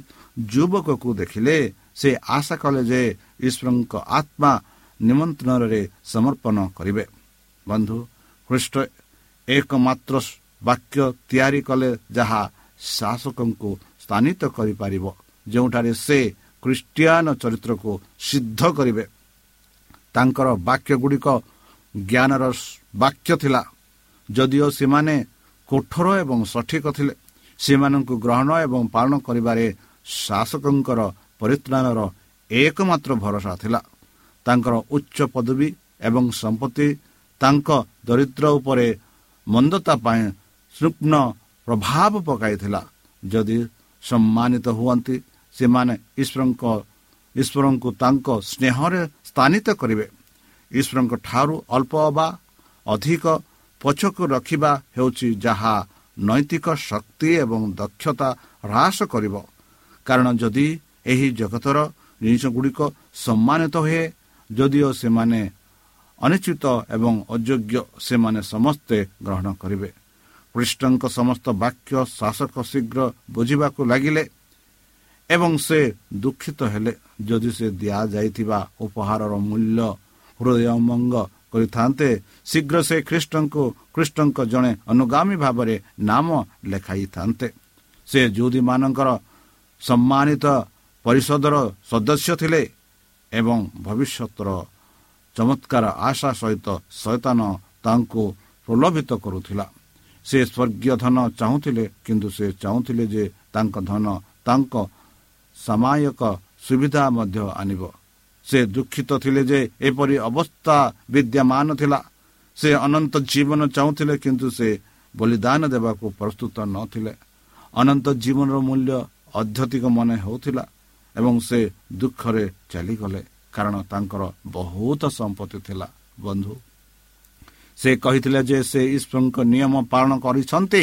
ଯୁବକକୁ 0.48 1.10
ଦେଖିଲେ 1.14 1.58
ସେ 1.96 2.10
ଆଶା 2.30 2.56
କଲେ 2.56 2.82
ଯେ 2.86 3.02
ଈଶ୍ୱରଙ୍କ 3.40 3.94
ଆତ୍ମା 4.12 4.52
ନିମନ୍ତ୍ରଣରେ 5.00 5.82
ସମର୍ପଣ 6.06 6.56
କରିବେ 6.78 7.04
ବନ୍ଧୁ 7.68 7.98
ଖ୍ରୀଷ୍ଟ 8.50 8.76
ଏକମାତ୍ର 9.48 10.16
ବାକ୍ୟ 10.62 11.00
ତିଆରି 11.30 11.62
କଲେ 11.62 11.90
ଯାହା 12.12 12.42
ଶାସକଙ୍କୁ 12.92 13.70
ସ୍ଥାନିତ 14.04 14.42
କରିପାରିବ 14.50 15.06
ଯେଉଁଠାରେ 15.48 15.92
ସେ 15.98 16.20
ଖ୍ରୀଷ୍ଟିଆନ 16.64 17.26
ଚରିତ୍ରକୁ 17.42 17.92
ସିଦ୍ଧ 18.20 18.62
କରିବେ 18.78 19.04
ତାଙ୍କର 20.16 20.48
ବାକ୍ୟ 20.70 20.94
ଗୁଡ଼ିକ 20.96 21.28
ଜ୍ଞାନର 21.96 22.44
ବାକ୍ୟ 22.96 23.32
ଥିଲା 23.38 23.62
ଯଦିଓ 24.30 24.68
ସେମାନେ 24.80 25.16
କୋଠର 25.70 26.08
ଏବଂ 26.24 26.40
ସଠିକ 26.54 26.86
ଥିଲେ 26.98 27.14
ସେମାନଙ୍କୁ 27.60 28.14
ଗ୍ରହଣ 28.24 28.50
ଏବଂ 28.66 28.82
ପାଳନ 28.96 29.14
କରିବାରେ 29.28 29.66
ଶାସକଙ୍କର 30.06 31.00
ପରିତ୍ରାଣର 31.40 32.00
ଏକମାତ୍ର 32.52 33.12
ଭରସା 33.24 33.54
ଥିଲା। 33.62 33.82
ତାଙ୍କର 34.46 34.76
ଉଚ୍ଚ 34.96 35.18
ପଦବୀ 35.34 35.68
ଏବଂ 36.08 36.24
ସମ୍ପତ୍ତି 36.42 36.88
ତାଙ୍କ 37.42 37.70
ଦରିଦ୍ର 38.08 38.46
ଉପରେ 38.58 38.88
ମନ୍ଦତା 39.48 39.94
ପାଇଁ 40.06 40.24
ସୂକ୍ଷ୍ମ 40.76 41.14
ପ୍ରଭାବ 41.68 42.14
ପକାଇଥିଲା। 42.28 42.82
ଯଦି 43.24 43.58
ସମ୍ମାନିତ 44.04 44.68
ହୁଅନ୍ତି 44.80 45.16
ସେମାନେ 45.56 45.94
ଈଶ୍ୱରଙ୍କ 46.22 46.64
ଈଶ୍ୱରଙ୍କୁ 47.36 47.90
ତାଙ୍କ 48.02 48.28
ସ୍ନେହରେ 48.52 49.02
ସ୍ଥାନିତ 49.30 49.68
କରିବେ। 49.82 50.06
ଈଶ୍ୱରଙ୍କ 50.72 51.14
ଠାରୁ 51.28 51.56
ଅଳ୍ପ 51.76 51.94
ବା 52.18 52.28
ଅଧିକ 52.86 53.26
ପଛକୁ 53.88 54.24
ରଖିବା 54.36 54.72
ହେଉଛି 54.96 55.28
ଯାହା 55.44 55.76
ନୈତିକ 56.18 56.66
ଶକ୍ତି 56.90 57.30
ଏବଂ 57.44 57.62
ଦକ୍ଷତା 57.80 58.30
ହ୍ରାସ 58.64 58.98
କରିବ। 59.14 59.36
କାରଣ 60.08 60.28
ଯଦି 60.42 60.68
ଏହି 61.12 61.28
ଜଗତର 61.40 61.78
ଜିନିଷ 62.22 62.44
ଗୁଡ଼ିକ 62.56 62.80
ସମ୍ମାନିତ 63.26 63.76
ହୁଏ 63.86 64.04
ଯଦିଓ 64.50 64.90
ସେମାନେ 65.02 65.42
ଅନିଶ୍ଚିତ 66.22 66.66
ଏବଂ 66.96 67.14
ଅଯୋଗ୍ୟ 67.36 67.76
ସେମାନେ 68.08 68.40
ସମସ୍ତେ 68.54 68.98
ଗ୍ରହଣ 69.26 69.48
କରିବେ। 69.62 69.90
କୃଷ୍ଣଙ୍କ 70.56 71.04
ସମସ୍ତ 71.18 71.46
ବାକ୍ୟ 71.64 71.94
ଶାସକ 72.20 72.56
ଶୀଘ୍ର 72.72 73.00
ବୁଝିବାକୁ 73.32 73.82
ଲାଗିଲେ 73.92 74.24
ଏବଂ 75.30 75.52
ସେ 75.58 75.80
ଦୁଃଖିତ 76.24 76.60
ହେଲେ। 76.74 76.94
ଯଦି 77.28 77.52
ସେ 77.58 77.68
ଦିଆଯାଇଥିବା 77.82 78.60
ଉପହାରର 78.86 79.34
ମୂଲ୍ୟ 79.50 79.80
ହୃଦୟମଙ୍ଗ 80.40 81.16
କରିଥାନ୍ତେ 81.54 82.10
ଶୀଘ୍ର 82.50 82.76
ସେ 82.90 82.98
ଖ୍ରୀଷ୍ଟଙ୍କୁ 83.08 83.64
ଖ୍ରୀଷ୍ଟଙ୍କ 83.94 84.38
ଜଣେ 84.52 84.72
ଅନୁଗାମୀ 84.92 85.36
ଭାବରେ 85.44 85.76
ନାମ 86.10 86.28
ଲେଖାଇଥାନ୍ତେ। 86.72 87.48
ସେ 88.08 88.22
ଯୁଦୀମାନଙ୍କର 88.38 89.10
ସମ୍ମାନିତ 89.82 90.46
ପରିଷଦର 91.06 91.56
ସଦସ୍ୟ 91.90 92.34
ଥିଲେ 92.42 92.62
ଏବଂ 93.32 93.58
ଭବିଷ୍ୟତର 93.86 94.50
ଚମତ୍କାର 95.36 95.86
ଆଶା 96.10 96.32
ସହିତ 96.42 96.68
ଶୈତାନ 97.02 97.40
ତାଙ୍କୁ 97.84 98.24
ପ୍ରଲୋଭିତ 98.68 99.10
କରୁଥିଲା। 99.24 99.66
ସେ 100.26 100.40
ସ୍ୱର୍ଗୀୟ 100.46 100.94
ଧନ 101.04 101.18
ଚାହୁଁଥିଲେ 101.40 101.84
କିନ୍ତୁ 102.06 102.28
ସେ 102.38 102.46
ଚାହୁଁଥିଲେ 102.62 103.06
ଯେ 103.14 103.24
ତାଙ୍କ 103.54 103.76
ଧନ 103.90 104.06
ତାଙ୍କ 104.46 104.74
ସାମାୟକ 105.58 106.22
ସୁବିଧା 106.66 107.04
ମଧ୍ୟ 107.18 107.40
ଆଣିବ। 107.62 107.84
ସେ 108.48 108.60
ଦୁଃଖିତ 108.76 109.10
ଥିଲେ 109.24 109.42
ଯେ 109.50 109.60
ଏପରି 109.88 110.16
ଅବସ୍ଥା 110.30 110.78
ବିଦ୍ୟମାନ 111.14 111.68
ଥିଲା। 111.82 112.00
ସେ 112.58 112.70
ଅନନ୍ତ 112.86 113.14
ଜୀବନ 113.32 113.62
ଚାହୁଁଥିଲେ 113.76 114.16
କିନ୍ତୁ 114.24 114.48
ସେ 114.58 114.70
ବଳିଦାନ 115.14 115.62
ଦେବାକୁ 115.74 116.06
ପ୍ରସ୍ତୁତ 116.20 116.56
ନଥିଲେ 116.76 117.14
ଅନନ୍ତ 117.74 118.06
ଜୀବନର 118.24 118.58
ମୂଲ୍ୟ 118.68 118.92
ଅଧ୍ୟତିକ 119.40 119.84
ମନେ 119.98 120.16
ହେଉଥିଲା 120.26 120.64
ଏବଂ 121.16 121.36
ସେ 121.48 121.60
ଦୁଃଖରେ 122.02 122.46
ଚାଲିଗଲେ 122.72 123.22
କାରଣ 123.56 123.76
ତାଙ୍କର 123.92 124.22
ବହୁତ 124.56 125.02
ସମ୍ପତ୍ତି 125.20 125.58
ଥିଲା 125.68 125.88
ବନ୍ଧୁ। 126.26 126.54
ସେ 127.78 127.90
କହିଥିଲେ 128.04 128.42
ଯେ 128.50 128.58
ସେ 128.72 128.82
ଈଶ୍ୱରଙ୍କ 128.96 129.38
ନିୟମ 129.54 129.74
ପାଳନ 129.92 130.12
କରିଛନ୍ତି। 130.26 130.82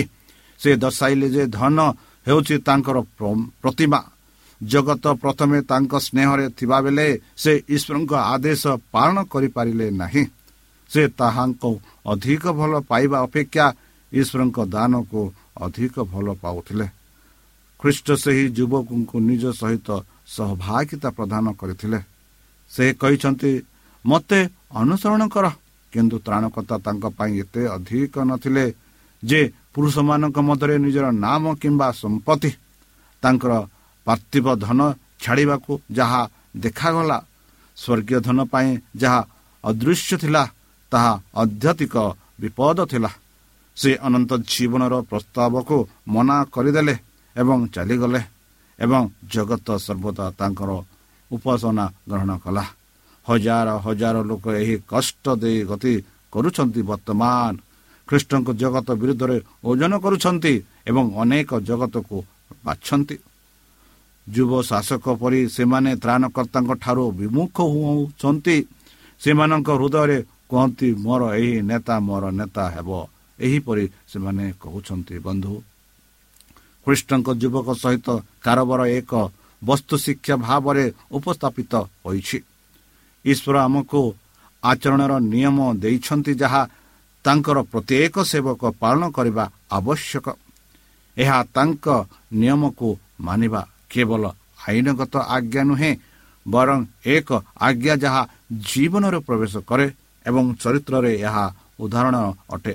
ସେ 0.61 0.71
ଦର୍ଶାଇଲେ 0.83 1.27
ଯେ 1.35 1.43
ଧନ 1.59 1.79
ହେଉଛି 2.27 2.55
ତାଙ୍କର 2.67 2.97
ପ୍ରତିମା। 3.63 4.01
ଜଗତ 4.63 5.05
ପ୍ରଥମେ 5.23 5.59
ତାଙ୍କ 5.63 5.93
ସ୍ନେହରେ 5.99 6.47
ଥିବାବେଳେ 6.59 7.07
ସେ 7.37 7.53
ଈଶ୍ୱରଙ୍କ 7.69 8.13
ଆଦେଶ 8.35 8.63
ପାଳନ 8.93 9.17
କରିପାରିଲେ 9.33 9.87
ନାହିଁ। 9.91 10.25
ସେ 10.91 11.03
ତାହାଙ୍କୁ 11.19 11.71
ଅଧିକ 12.07 12.45
ଭଲ 12.59 12.73
ପାଇବା 12.91 13.19
ଅପେକ୍ଷା 13.27 13.67
ଈଶ୍ୱରଙ୍କ 14.13 14.59
ଦାନକୁ 14.75 15.21
ଅଧିକ 15.61 15.95
ଭଲ 16.13 16.27
ପାଉଥିଲେ। 16.43 16.87
ଖ୍ରୀଷ୍ଟ 17.81 18.09
ସେହି 18.25 18.45
ଯୁବକଙ୍କୁ 18.49 19.17
ନିଜ 19.21 19.45
ସହିତ 19.53 19.89
ସହଭାଗିତା 20.27 21.09
ପ୍ରଦାନ 21.11 21.45
କରିଥିଲେ। 21.53 21.99
ସେ 22.71 22.85
କହିଛନ୍ତି 23.01 23.53
ମୋତେ 24.05 24.41
ଅନୁସରଣ 24.75 25.23
କର 25.29 25.47
କିନ୍ତୁ 25.93 26.17
ତ୍ରାଣକର୍ତ୍ତା 26.27 26.77
ତାଙ୍କ 26.79 27.05
ପାଇଁ 27.19 27.33
ଏତେ 27.41 27.63
ଅଧିକ 27.77 28.15
ନଥିଲେ 28.31 28.65
ଯେ 29.23 29.41
ପୁରୁଷମାନଙ୍କ 29.75 30.39
ମଧ୍ୟରେ 30.39 30.77
ନିଜର 30.79 31.07
ନାମ 31.27 31.43
କିମ୍ବା 31.55 31.89
ସମ୍ପତ୍ତି 31.93 32.51
ତାଙ୍କର 33.23 33.53
ପାର୍ଥିବ 34.07 34.47
ଧନ 34.65 34.81
ଛାଡ଼ିବାକୁ 35.23 35.73
ଯାହା 35.99 36.23
ଦେଖାଗଲା 36.65 37.19
ସ୍ୱର୍ଗୀୟ 37.77 38.19
ଧନ 38.27 38.39
ପାଇଁ 38.53 38.71
ଯାହା 39.03 39.21
ଅଦୃଶ୍ୟ 39.65 40.15
ଥିଲା 40.23 40.43
ତାହା 40.93 41.13
ଅଧ୍ୟାତ୍ମିକ 41.43 41.97
ବିପଦ 42.41 42.79
ଥିଲା। 42.93 43.11
ସେ 43.77 43.91
ଅନନ୍ତ 44.07 44.31
ଜୀବନର 44.51 44.95
ପ୍ରସ୍ତାବକୁ 45.11 45.77
ମନା 46.15 46.37
କରିଦେଲେ 46.55 46.95
ଏବଂ 47.37 47.59
ଚାଲିଗଲେ 47.75 48.21
ଏବଂ 48.79 49.03
ଜଗତ 49.33 49.69
ସର୍ବଦା 49.87 50.27
ତାଙ୍କର 50.39 50.71
ଉପାସନା 51.31 51.85
ଗ୍ରହଣ 52.11 52.31
କଲା। 52.45 52.65
ହଜାର 53.27 53.69
ହଜାର 53.85 54.17
ଲୋକ 54.31 54.45
ଏହି 54.63 54.75
କଷ୍ଟ 54.93 55.25
ଦେଇ 55.43 55.59
ଗତି 55.71 55.95
କରୁଛନ୍ତି 56.33 56.81
ବର୍ତ୍ତମାନ। 56.91 57.53
ଖ୍ରୀଷ୍ଟଙ୍କ 58.09 58.49
ଜଗତ 58.63 58.89
ବିରୁଦ୍ଧରେ 59.01 59.37
ଓଜନ 59.65 59.93
କରୁଛନ୍ତି 60.05 60.53
ଏବଂ 60.91 61.05
ଅନେକ 61.23 61.51
ଜଗତକୁ 61.69 62.17
ବାଛନ୍ତି। 62.65 63.17
ଯୁବ 64.29 64.53
ଶାସକ 64.63 65.05
ପରି 65.21 65.41
ସେମାନେ 65.49 65.91
ତ୍ରାଣକର୍ତ୍ତାଙ୍କ 65.97 66.71
ଠାରୁ 66.75 67.05
ବିମୁଖ 67.11 67.57
ହେଉଛନ୍ତି 67.75 68.57
ସେମାନଙ୍କ 69.21 69.69
ହୃଦୟରେ 69.71 70.19
କୁହନ୍ତି 70.49 70.89
ମୋର 70.95 71.23
ଏହି 71.35 71.61
ନେତା 71.63 71.95
ମୋର 72.01 72.25
ନେତା 72.31 72.65
ହେବ। 72.71 72.91
ଏହିପରି 73.39 73.85
ସେମାନେ 74.09 74.45
କହୁଛନ୍ତି 74.61 75.17
ବନ୍ଧୁ। 75.19 75.55
ଖ୍ରୀଷ୍ଟଙ୍କ 76.87 77.29
ଯୁବକ 77.35 77.69
ସହିତ 77.75 78.09
କାରବାର 78.43 78.81
ଏକ 78.99 79.13
ବସ୍ତୁ 79.63 79.95
ଶିକ୍ଷା 79.97 80.35
ଭାବରେ 80.37 80.85
ଉପସ୍ଥାପିତ 81.11 81.73
ହୋଇଛି। 82.05 82.39
ଈଶ୍ୱର 83.25 83.57
ଆମକୁ 83.67 84.01
ଆଚରଣର 84.63 85.13
ନିୟମ 85.33 85.59
ଦେଇଛନ୍ତି 85.75 86.33
ଯାହା 86.35 86.63
ତାଙ୍କର 87.25 87.59
ପ୍ରତ୍ୟେକ 87.73 88.15
ସେବକ 88.23 88.63
ପାଳନ 88.81 89.03
କରିବା 89.11 89.45
ଆବଶ୍ୟକ। 89.71 90.27
ଏହା 91.17 91.39
ତାଙ୍କ 91.55 91.87
ନିୟମକୁ 92.33 92.89
ମାନିବା 93.21 93.63
କେବଳ 93.95 94.23
ଆଇନଗତ 94.67 95.15
ଆଜ୍ଞା 95.37 95.63
ନୁହେଁ 95.71 95.93
ବରଂ 96.47 96.79
ଏକ 97.15 97.29
ଆଜ୍ଞା 97.67 97.95
ଯାହା 98.05 98.23
ଜୀବନରେ 98.69 99.19
ପ୍ରବେଶ 99.27 99.55
କରେ 99.69 99.87
ଏବଂ 100.27 100.45
ଚରିତ୍ରରେ 100.63 101.13
ଏହା 101.29 101.45
ଉଦାହରଣ 101.85 102.17
ଅଟେ। 102.55 102.75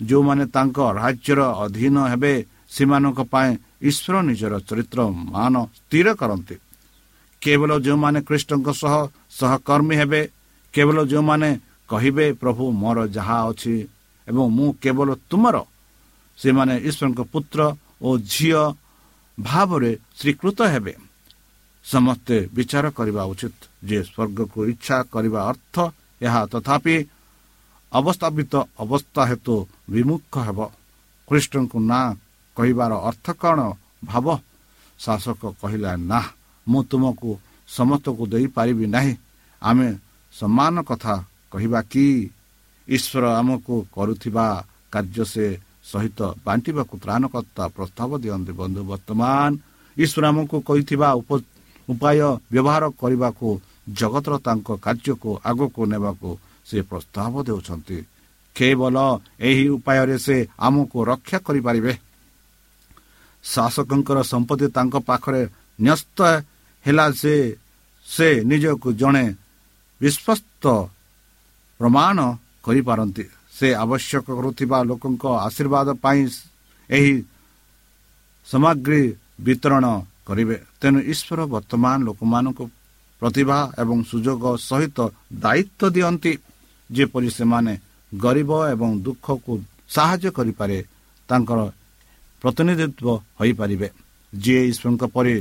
ଯେଉଁମାନେ 0.00 0.44
ତାଙ୍କ 0.54 0.78
ରାଜ୍ୟର 1.00 1.40
ଅଧୀନ 1.64 1.96
ହେବେ 2.12 2.32
ସେମାନଙ୍କ 2.74 3.20
ପାଇଁ 3.32 3.50
ଈଶ୍ୱର 3.88 4.14
ନିଜର 4.28 4.54
ଚରିତ୍ର 4.68 4.98
ମାନ 5.34 5.54
ସ୍ଥିର 5.78 6.06
କରନ୍ତି। 6.20 6.56
କେବଳ 7.42 7.70
ଯେଉଁମାନେ 7.84 8.18
ଖ୍ରୀଷ୍ଟଙ୍କ 8.28 8.68
ସହ 8.82 8.94
ସହକର୍ମୀ 9.38 9.94
ହେବେ 10.00 10.20
କେବଳ 10.74 10.98
ଯେଉଁମାନେ 11.10 11.50
କହିବେ 11.90 12.26
ପ୍ରଭୁ 12.40 12.64
ମୋର 12.82 12.98
ଯାହା 13.16 13.38
ଅଛି 13.50 13.74
ଏବଂ 14.28 14.44
ମୁଁ 14.56 14.68
କେବଳ 14.82 15.08
ତୁମର। 15.30 15.56
ସେମାନେ 16.38 16.74
ଈଶ୍ୱରଙ୍କ 16.88 17.20
ପୁତ୍ର 17.32 17.60
ଓ 18.06 18.08
ଝିଅ 18.32 18.62
ଭାବରେ 19.40 19.92
ସ୍ୱୀକୃତ 20.18 20.58
ହେବେ। 20.72 20.94
ସମସ୍ତେ 21.84 22.36
ବିଚାର 22.54 22.86
କରିବା 22.90 23.22
ଉଚିତ 23.24 23.56
ଯେ 23.84 23.98
ସ୍ୱର୍ଗକୁ 24.04 24.58
ଇଚ୍ଛା 24.72 24.96
କରିବା 25.12 25.40
ଅର୍ଥ 25.50 25.76
ଏହା 26.22 26.40
ତଥାପି 26.52 26.96
ଅବସ୍ଥାପିତ 27.92 28.54
ଅବସ୍ଥା 28.78 29.22
ହେତୁ 29.30 29.54
ବିମୁଖ 29.90 30.34
ହେବ। 30.46 30.58
ଖ୍ରୀଷ୍ଟଙ୍କୁ 31.28 31.78
ନାଁ 31.90 32.06
କହିବାର 32.56 32.92
ଅର୍ଥ 33.08 33.26
କ'ଣ 33.42 33.58
ଭାବ? 34.04 34.26
ଶାସକ 35.00 35.42
କହିଲା 35.60 35.92
ନା 36.10 36.20
ମୁଁ 36.68 36.80
ତୁମକୁ 36.90 37.30
ସମସ୍ତଙ୍କୁ 37.68 38.24
ଦେଇପାରିବି 38.26 38.86
ନାହିଁ। 38.86 39.14
ଆମେ 39.62 39.88
ସମାନ 40.34 40.74
କଥା 40.82 41.14
କହିବା 41.52 41.80
କି? 41.92 42.06
ଈଶ୍ୱର 42.88 43.24
ଆମକୁ 43.40 43.74
କରୁଥିବା 43.92 44.46
କାର୍ଯ୍ୟ 44.92 45.24
ସେ 45.24 45.46
ସହିତ 45.90 46.20
ବାଣ୍ଟିବାକୁ 46.46 46.94
ତ୍ରାଣକର୍ତ୍ତା 47.04 47.64
ପ୍ରସ୍ତାବ 47.76 48.10
ଦିଅନ୍ତି। 48.22 48.52
ବନ୍ଧୁ 48.60 48.80
ବର୍ତ୍ତମାନ 48.90 49.50
ଈଶ୍ୱର 49.96 50.24
ଆମକୁ 50.30 50.56
କହିଥିବା 50.68 51.08
ଉପାୟ 51.88 52.18
ବ୍ୟବହାର 52.52 52.84
କରିବାକୁ 53.00 53.48
ଜଗତର 53.98 54.34
ତାଙ୍କ 54.46 54.68
କାର୍ଯ୍ୟକୁ 54.84 55.30
ଆଗକୁ 55.50 55.80
ନେବାକୁ 55.92 56.30
ସେ 56.68 56.78
ପ୍ରସ୍ତାବ 56.90 57.32
ଦେଉଛନ୍ତି। 57.48 57.98
କେବଳ 58.56 58.96
ଏହି 59.48 59.64
ଉପାୟରେ 59.76 60.16
ସେ 60.26 60.36
ଆମକୁ 60.66 60.98
ରକ୍ଷା 61.10 61.38
କରିପାରିବେ। 61.46 61.92
ଶାସକଙ୍କର 63.44 64.18
ସମ୍ପତ୍ତି 64.32 64.66
ତାଙ୍କ 64.76 64.94
ପାଖରେ 65.08 65.42
ନ୍ୟସ୍ତ 65.78 66.18
ହେଲା 66.84 67.06
ଯେ 67.20 67.34
ସେ 68.06 68.28
ନିଜକୁ 68.50 68.88
ଜଣେ 69.00 69.24
ବିଶ୍ୱସ୍ତ 70.00 70.64
ପ୍ରମାଣ 71.80 72.18
କରିପାରନ୍ତି। 72.64 73.24
ସେ 73.58 73.68
ଆବଶ୍ୟକ 73.84 74.26
କରୁଥିବା 74.38 74.78
ଲୋକଙ୍କ 74.90 75.24
ଆଶୀର୍ବାଦ 75.46 75.88
ପାଇଁ 76.04 76.22
ଏହି 76.90 77.14
ସାମଗ୍ରୀ 78.46 79.02
ବିତରଣ 79.46 79.84
କରିବେ। 80.28 80.56
ତେଣୁ 80.80 80.98
ଈଶ୍ୱର 81.12 81.40
ବର୍ତ୍ତମାନ 81.54 81.96
ଲୋକମାନଙ୍କୁ 82.08 82.64
ପ୍ରତିଭା 83.22 83.58
ଏବଂ 83.82 83.98
ସୁଯୋଗ 84.10 84.44
ସହିତ 84.68 84.98
ଦାୟିତ୍ୱ 85.42 85.94
ଦିଅନ୍ତି 85.94 86.32
ଯେପରି 86.90 87.28
ସେମାନେ 87.38 87.72
ଗରିବ 88.12 88.50
ଏବଂ 88.74 88.90
ଦୁଃଖକୁ 89.06 89.52
ସାହାଯ୍ୟ 89.94 90.30
କରିପାରେ 90.36 90.78
ତାଙ୍କର 91.28 91.60
ପ୍ରତିନିଧିତ୍ୱ 92.42 93.22
ହୋଇପାରିବେ। 93.38 93.88
ଯିଏ 94.32 94.62
ଈଶ୍ୱରଙ୍କ 94.70 95.02
ପରି 95.14 95.34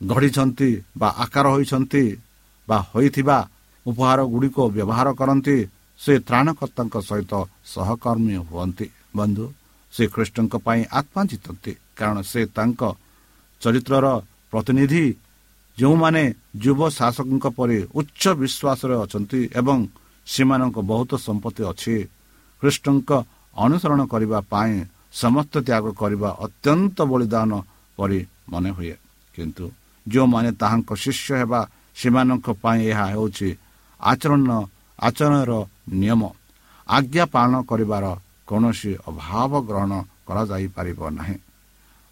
ଗଢ଼ିଛନ୍ତି 0.00 0.70
ବା 0.98 1.08
ଆକାର 1.24 1.44
ହୋଇଛନ୍ତି 1.54 2.04
ବା 2.68 2.78
ହୋଇଥିବା 2.90 3.38
ଉପହାର 3.86 4.18
ଗୁଡ଼ିକ 4.32 4.56
ବ୍ୟବହାର 4.76 5.08
କରନ୍ତି 5.20 5.56
ସେ 6.00 6.12
ତ୍ରାଣକର୍ତ୍ତାଙ୍କ 6.28 6.94
ସହିତ 7.08 7.32
ସହକର୍ମୀ 7.72 8.34
ହୁଅନ୍ତି। 8.48 8.86
ବନ୍ଧୁ 9.18 9.44
ସେ 9.92 10.04
ଖ୍ରୀଷ୍ଟଙ୍କ 10.14 10.54
ପାଇଁ 10.66 10.80
ଆତ୍ମା 10.98 11.22
ଜିତନ୍ତି 11.30 11.72
କାରଣ 11.98 12.16
ସେ 12.30 12.40
ତାଙ୍କ 12.56 12.82
ଚରିତ୍ରର 13.62 14.06
ପ୍ରତିନିଧି 14.52 15.04
ଯେଉଁମାନେ 15.78 16.22
ଯୁବ 16.64 16.80
ଶାସକଙ୍କ 16.98 17.46
ପରି 17.58 17.78
ଉଚ୍ଚ 17.98 18.22
ବିଶ୍ୱାସରେ 18.40 18.94
ଅଛନ୍ତି 19.04 19.40
ଏବଂ 19.60 19.78
ସେମାନଙ୍କ 20.26 20.76
ବହୁତ 20.90 21.10
ସମ୍ପତ୍ତି 21.26 21.62
ଅଛି 21.70 21.96
ଖ୍ରୀଷ୍ଟଙ୍କ 22.62 23.10
ଅନୁସରଣ 23.56 24.00
କରିବା 24.12 24.38
ପାଇଁ 24.52 24.74
ସମସ୍ତ 25.22 25.54
ତ୍ୟାଗ 25.66 25.84
କରିବା 26.00 26.30
ଅତ୍ୟନ୍ତ 26.44 26.98
ବଳିଦାନ 27.10 27.50
ପରି 27.98 28.20
ମନେ 28.52 28.70
ହୁଏ। 28.76 28.94
କିନ୍ତୁ 29.34 29.64
ଯେଉଁମାନେ 30.06 30.50
ତାହାଙ୍କ 30.60 30.90
ଶିଷ୍ୟ 31.04 31.28
ହେବା 31.40 31.60
ସେମାନଙ୍କ 31.98 32.46
ପାଇଁ 32.62 32.80
ଏହା 32.90 33.04
ହେଉଛି 33.12 33.48
ଆଚରଣ 34.00 34.50
ଆଚରଣର 34.98 35.52
ନିୟମ। 35.86 36.22
ଆଜ୍ଞା 36.86 37.24
ପାଳନ 37.34 37.54
କରିବାର 37.62 38.04
କୌଣସି 38.46 38.92
ଅଭାବ 39.08 39.52
ଗ୍ରହଣ 39.68 39.92
କରାଯାଇପାରିବ 40.26 41.00
ନାହିଁ। 41.10 41.36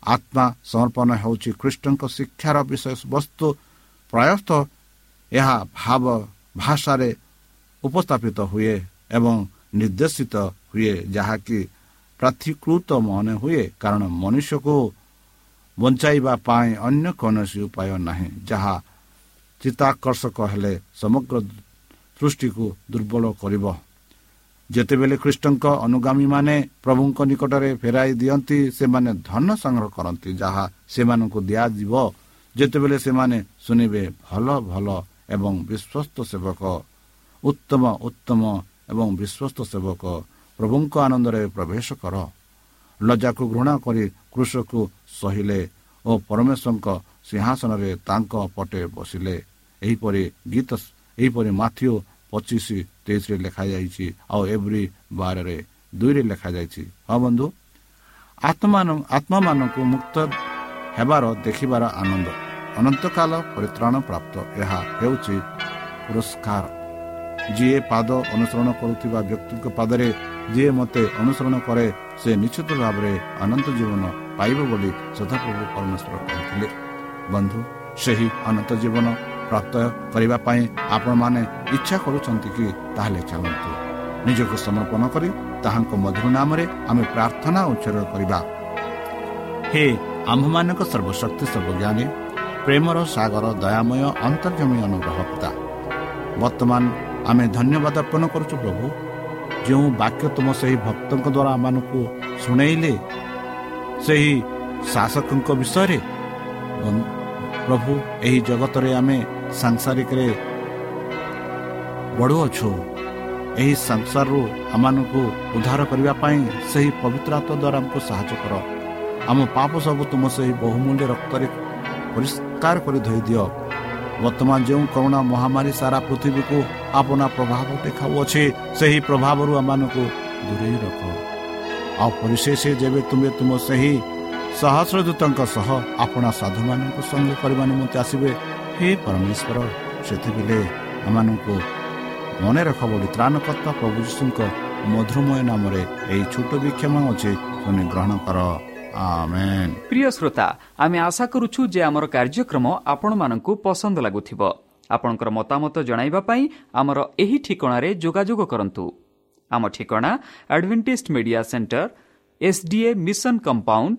ଆତ୍ମା 0.03 0.45
ସମର୍ପଣ 0.65 1.09
ହେଉଛି 1.23 1.51
ଖ୍ରୀଷ୍ଟଙ୍କ 1.61 2.03
ଶିକ୍ଷାର 2.17 2.57
ବିଷୟବସ୍ତୁ 2.71 3.47
ପ୍ରାୟତଃ 4.13 4.63
ଏହା 5.33 5.57
ଭାବ 5.75 6.05
ଭାଷାରେ 6.57 7.11
ଉପସ୍ଥାପିତ 7.83 8.39
ହୁଏ 8.53 8.75
ଏବଂ 9.11 9.35
ନିର୍ଦ୍ଦେଶିତ 9.75 10.35
ହୁଏ 10.71 10.93
ଯାହାକି 11.11 11.59
ପ୍ରାଥିକୃତ 12.21 12.89
ମନେ 13.01 13.35
ହୁଏ 13.43 13.63
କାରଣ 13.81 14.03
ମନୁଷ୍ୟକୁ 14.23 14.77
ବଞ୍ଚାଇବା 15.79 16.35
ପାଇଁ 16.47 16.71
ଅନ୍ୟ 16.89 17.09
କୌଣସି 17.19 17.59
ଉପାୟ 17.67 17.91
ନାହିଁ 17.99 18.29
ଯାହା 18.49 18.75
ଚିତ୍ତାକର୍ଷକ 19.61 20.39
ହେଲେ 20.53 20.73
ସମଗ୍ର 20.95 21.35
ସୃଷ୍ଟିକୁ 22.19 22.65
ଦୁର୍ବଳ 22.93 23.25
କରିବ। 23.43 23.65
ଯେତେବେଳେ 24.71 25.17
ଖ୍ରୀଷ୍ଟଙ୍କ 25.23 25.65
ଅନୁଗାମୀମାନେ 25.87 26.57
ପ୍ରଭୁଙ୍କ 26.85 27.19
ନିକଟରେ 27.31 27.71
ଫେରାଇ 27.83 28.11
ଦିଅନ୍ତି 28.21 28.59
ସେମାନେ 28.79 29.11
ଧନ 29.29 29.47
ସଂଗ୍ରହ 29.63 29.89
କରନ୍ତି 29.97 30.31
ଯାହା 30.41 30.65
ସେମାନଙ୍କୁ 30.93 31.39
ଦିଆଯିବ। 31.49 31.95
ଯେତେବେଳେ 32.57 32.97
ସେମାନେ 33.07 33.39
ଶୁଣିବେ 33.65 34.03
ଭଲ 34.27 34.47
ଭଲ 34.71 34.89
ଏବଂ 35.35 35.55
ବିଶ୍ୱସ୍ତ 35.69 36.17
ସେବକ 36.31 36.63
ଉତ୍ତମ 37.43 37.83
ଉତ୍ତମ 38.09 38.43
ଏବଂ 38.93 39.09
ବିଶ୍ୱସ୍ତ 39.21 39.59
ସେବକ 39.73 40.03
ପ୍ରଭୁଙ୍କ 40.59 40.95
ଆନନ୍ଦରେ 41.07 41.43
ପ୍ରବେଶ 41.57 41.87
କର। 42.03 42.15
ଲଜ୍ଜାକୁ 43.01 43.43
ଘୃଣା 43.53 43.75
କରି 43.85 44.05
କୃଷକୁ 44.33 44.81
ସହିଲେ 45.21 45.61
ଓ 46.05 46.11
ପରମେଶ୍ୱରଙ୍କ 46.29 46.87
ସିଂହାସନରେ 47.29 47.91
ତାଙ୍କ 48.07 48.33
ପଟେ 48.57 48.81
ବସିଲେ। 48.97 49.37
ଏହିପରି 49.83 50.23
ଗୀତ 50.53 50.71
ଏହିପରି 51.19 51.51
ମାଥ୍ୟୁ 51.61 51.93
ପଚିଶ 52.31 52.67
ତେଇଶରେ 53.05 53.37
ଲେଖାଯାଇଛି 53.45 54.07
ଆଉ 54.33 54.43
ଏଭ୍ରି 54.55 54.83
ବାରରେ 55.19 55.57
ଦୁଇରେ 56.01 56.23
ଲେଖାଯାଇଛି 56.31 56.83
ହଁ 57.09 57.19
ବନ୍ଧୁ 57.25 57.47
ଆତ୍ମାନ 58.51 58.89
ଆତ୍ମାମାନଙ୍କୁ 59.17 59.81
ମୁକ୍ତ 59.93 60.17
ହେବାର 60.97 61.25
ଦେଖିବାର 61.47 61.83
ଆନନ୍ଦ 62.03 62.29
ଅନନ୍ତକାଳ 62.79 63.33
ପରିତ୍ରାଣ 63.55 63.95
ପ୍ରାପ୍ତ 64.09 64.35
ଏହା 64.63 64.79
ହେଉଛି 64.99 65.37
ପୁରସ୍କାର। 66.05 66.65
ଯିଏ 67.57 67.79
ପାଦ 67.91 68.09
ଅନୁସରଣ 68.35 68.69
କରୁଥିବା 68.81 69.21
ବ୍ୟକ୍ତିଙ୍କ 69.31 69.67
ପାଦରେ 69.79 70.09
ଯିଏ 70.55 70.71
ମୋତେ 70.79 71.03
ଅନୁସରଣ 71.21 71.55
କରେ 71.67 71.87
ସେ 72.21 72.31
ନିଶ୍ଚିତ 72.43 72.71
ଭାବରେ 72.83 73.13
ଅନନ୍ତ 73.45 73.67
ଜୀବନ 73.79 74.03
ପାଇବ 74.39 74.59
ବୋଲି 74.71 74.91
ସଦାପ୍ରଭୁ 75.19 75.63
ପରମେଶ୍ୱର 75.75 76.15
କହିଥିଲେ। 76.29 76.69
ବନ୍ଧୁ 77.33 77.61
ସେହି 78.03 78.27
ଅନନ୍ତ 78.49 78.71
ଜୀବନ 78.83 79.07
ପ୍ରାପ୍ତ 79.49 79.75
କରିବା 80.13 80.37
ପାଇଁ 80.47 80.61
ଆପଣମାନେ 80.97 81.43
ଇଚ୍ଛା 81.77 81.97
କରୁଛନ୍ତି 82.05 82.49
କି 82.57 82.67
ତାହେଲେ 82.97 83.21
ଚାଲନ୍ତୁ। 83.31 83.71
ନିଜକୁ 84.27 84.57
ସମର୍ପଣ 84.67 85.03
କରି 85.15 85.29
ତାହାଙ୍କ 85.65 85.93
ମଧୁର 86.05 86.27
ନାମରେ 86.37 86.65
ଆମେ 86.91 87.03
ପ୍ରାର୍ଥନା 87.15 87.61
ଉଚ୍ଚାରଣ 87.73 88.05
କରିବା। 88.13 88.39
ହେ 89.73 89.85
ଆମ୍ଭମାନଙ୍କ 90.33 90.81
ସର୍ବଶକ୍ତି 90.93 91.45
ସର୍ବଜ୍ଞାନୀ 91.55 92.05
ପ୍ରେମର 92.65 92.99
ସାଗର 93.15 93.45
ଦୟାମୟ 93.65 94.03
ଅନ୍ତର୍ଜମୀ 94.29 94.79
ଅନୁଗ୍ରହ 94.87 95.19
ପିତା। 95.31 95.51
ବର୍ତ୍ତମାନ 96.43 96.83
ଆମେ 97.31 97.45
ଧନ୍ୟବାଦ 97.57 97.97
ଅର୍ପଣ 98.03 98.23
କରୁଛୁ 98.35 98.57
ପ୍ରଭୁ। 98.63 98.87
ଯେଉଁ 99.67 99.87
ବାକ୍ୟ 100.01 100.25
ତୁମ 100.37 100.47
ସେହି 100.61 100.77
ଭକ୍ତଙ୍କ 100.87 101.27
ଦ୍ୱାରା 101.35 101.51
ଆମମାନଙ୍କୁ 101.57 102.01
ଶୁଣେଇଲେ 102.43 102.93
ସେହି 104.05 104.35
ଶାସକଙ୍କ 104.93 105.49
ବିଷୟରେ 105.61 105.99
ପ୍ରଭୁ 107.67 107.93
ଏହି 108.27 108.39
ଜଗତରେ 108.49 108.91
ଆମେ 109.01 109.19
ସାଂସାରିକରେ 109.61 110.27
ବଢ଼ୁଅଛୁ 112.19 112.71
ଏହି 113.63 113.75
ସଂସାରରୁ 113.89 114.41
ଆମମାନଙ୍କୁ 114.77 115.23
ଉଦ୍ଧାର 115.57 115.81
କରିବା 115.91 116.13
ପାଇଁ 116.23 116.39
ସେହି 116.71 116.91
ପବିତ୍ରତ୍ୱ 117.03 117.61
ଦ୍ୱାରା 117.63 117.79
ଆମକୁ 117.81 117.99
ସାହାଯ୍ୟ 118.09 118.37
କର। 118.43 118.53
ଆମ 119.31 119.39
ପାପ 119.57 119.73
ସବୁ 119.87 120.03
ତୁମ 120.13 120.23
ସେହି 120.37 120.53
ବହୁମୂଲ୍ୟ 120.65 121.05
ରକ୍ତରେ 121.13 121.47
ପରିଷ୍କାର 122.15 122.77
କରି 122.85 122.99
ଧୋଇ 123.07 123.21
ଦିଅ 123.29 123.45
ବର୍ତ୍ତମାନ 124.23 124.59
ଯେଉଁ 124.69 124.85
କରୋନା 124.95 125.21
ମହାମାରୀ 125.33 125.73
ସାରା 125.81 125.99
ପୃଥିବୀକୁ 126.09 126.59
ଆପଣା 127.01 127.27
ପ୍ରଭାବ 127.37 127.69
ଦେଖାଉଅଛି 127.85 128.43
ସେହି 128.79 128.99
ପ୍ରଭାବରୁ 129.09 129.53
ଆମମାନଙ୍କୁ 129.61 130.05
ଦୂରେଇ 130.47 130.77
ରଖ। 130.85 131.01
ଆଉ 132.03 132.11
ପରିଶେଷ 132.21 132.63
ଯେବେ 132.83 133.01
ତୁମେ 133.11 133.29
ତୁମ 133.39 133.51
ସେହି 133.69 133.95
ସହସ୍ରଦୂତଙ୍କ 134.61 135.41
ସହ 135.55 135.69
ଆପଣା 136.05 136.31
ସାଧୁମାନଙ୍କ 136.41 136.99
ସଙ୍ଗେ 137.11 137.35
କରିବା 137.43 137.65
ନିମନ୍ତେ 137.71 137.97
ଆସିବେ। 138.03 138.31
ହେ 138.79 138.89
ପରମେଶ୍ୱର 139.05 139.57
ସେଥିବେଳେ 140.07 140.59
ଆମମାନଙ୍କୁ 141.09 141.55
ମନେ 142.43 142.63
ରଖ 142.69 142.81
ବୋଲି 142.91 143.09
ତ୍ରାଣକର୍ତ୍ତା 143.15 143.71
ପ୍ରଭୁ 143.81 143.99
ଯୀଶୁଙ୍କ 144.07 144.39
ମଧୁରମୟ 144.93 145.41
ନାମରେ 145.51 145.83
ଏହି 146.13 146.25
ଛୋଟ 146.33 146.51
ବିକ୍ଷମ 146.65 146.95
ଅଛି 147.11 147.33
ତୁମେ 147.63 147.83
ଗ୍ରହଣ 147.93 148.13
କର। 148.27 148.39
ପ୍ରିୟ 149.91 150.09
ଶ୍ରୋତା 150.17 150.47
ଆମେ 150.85 150.99
ଆଶା 151.09 151.25
କରୁଛୁ 151.35 151.61
ଯେ 151.75 151.81
ଆମର 151.89 152.05
କାର୍ଯ୍ୟକ୍ରମ 152.15 152.67
ଆପଣମାନଙ୍କୁ 152.93 153.53
ପସନ୍ଦ 153.65 153.97
ଲାଗୁଥିବ। 154.07 154.41
ଆପଣଙ୍କର 154.95 155.29
ମତାମତ 155.39 155.75
ଜଣାଇବା 155.89 156.21
ପାଇଁ 156.29 156.43
ଆମର 156.81 156.99
ଏହି 157.23 157.37
ଠିକଣାରେ 157.47 157.89
ଯୋଗାଯୋଗ 158.03 158.41
କରନ୍ତୁ। 158.53 158.85
ଆମ 159.51 159.63
ଠିକଣା 159.75 160.11
Adventist 160.55 161.07
Media 161.15 161.41
Centre 161.51 161.83
SDA 162.41 162.91
mission 163.07 163.35
compound 163.47 163.99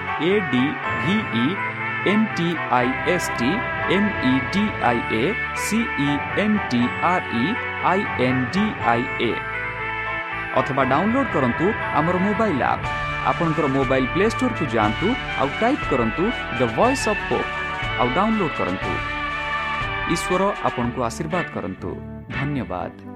A 0.29 0.31
D 0.51 0.63
V E 1.03 1.45
N 2.11 2.25
T 2.37 2.47
I 2.77 2.89
S 3.13 3.29
T 3.39 3.49
M 3.95 4.09
E 4.31 4.33
D 4.53 4.63
I 4.89 4.99
A 5.19 5.23
C E 5.65 6.09
N 6.43 6.57
T 6.71 6.81
R 7.11 7.27
E 7.43 7.45
I 7.91 8.01
N 8.27 8.41
D 8.55 8.65
I 8.93 9.03
A 9.29 9.31
ଅଥବା 10.61 10.83
download 10.91 11.29
କରନ୍ତୁ 11.35 11.65
ଆମର 11.99 12.15
mobile 12.27 12.63
app 12.71 12.89
ଆପଣଙ୍କର 13.31 13.67
mobile 13.77 14.07
play 14.13 14.25
ଷ୍ଟୋରକୁ 14.35 14.65
ଯାଆନ୍ତୁ 14.75 15.07
ଆଉ 15.41 15.49
type 15.61 15.85
କରନ୍ତୁ 15.91 16.23
the 16.59 16.61
Voice 16.77 17.05
of 17.13 17.23
Hope 17.29 17.49
ଆଉ 17.99 18.07
download 18.17 18.57
କରନ୍ତୁ। 18.59 18.91
ଈଶ୍ୱର 20.13 20.41
ଆପଣଙ୍କୁ 20.67 20.99
ଆଶୀର୍ବାଦ 21.09 21.45
କରନ୍ତୁ। 21.55 21.89
ଧନ୍ୟବାଦ। 22.37 23.10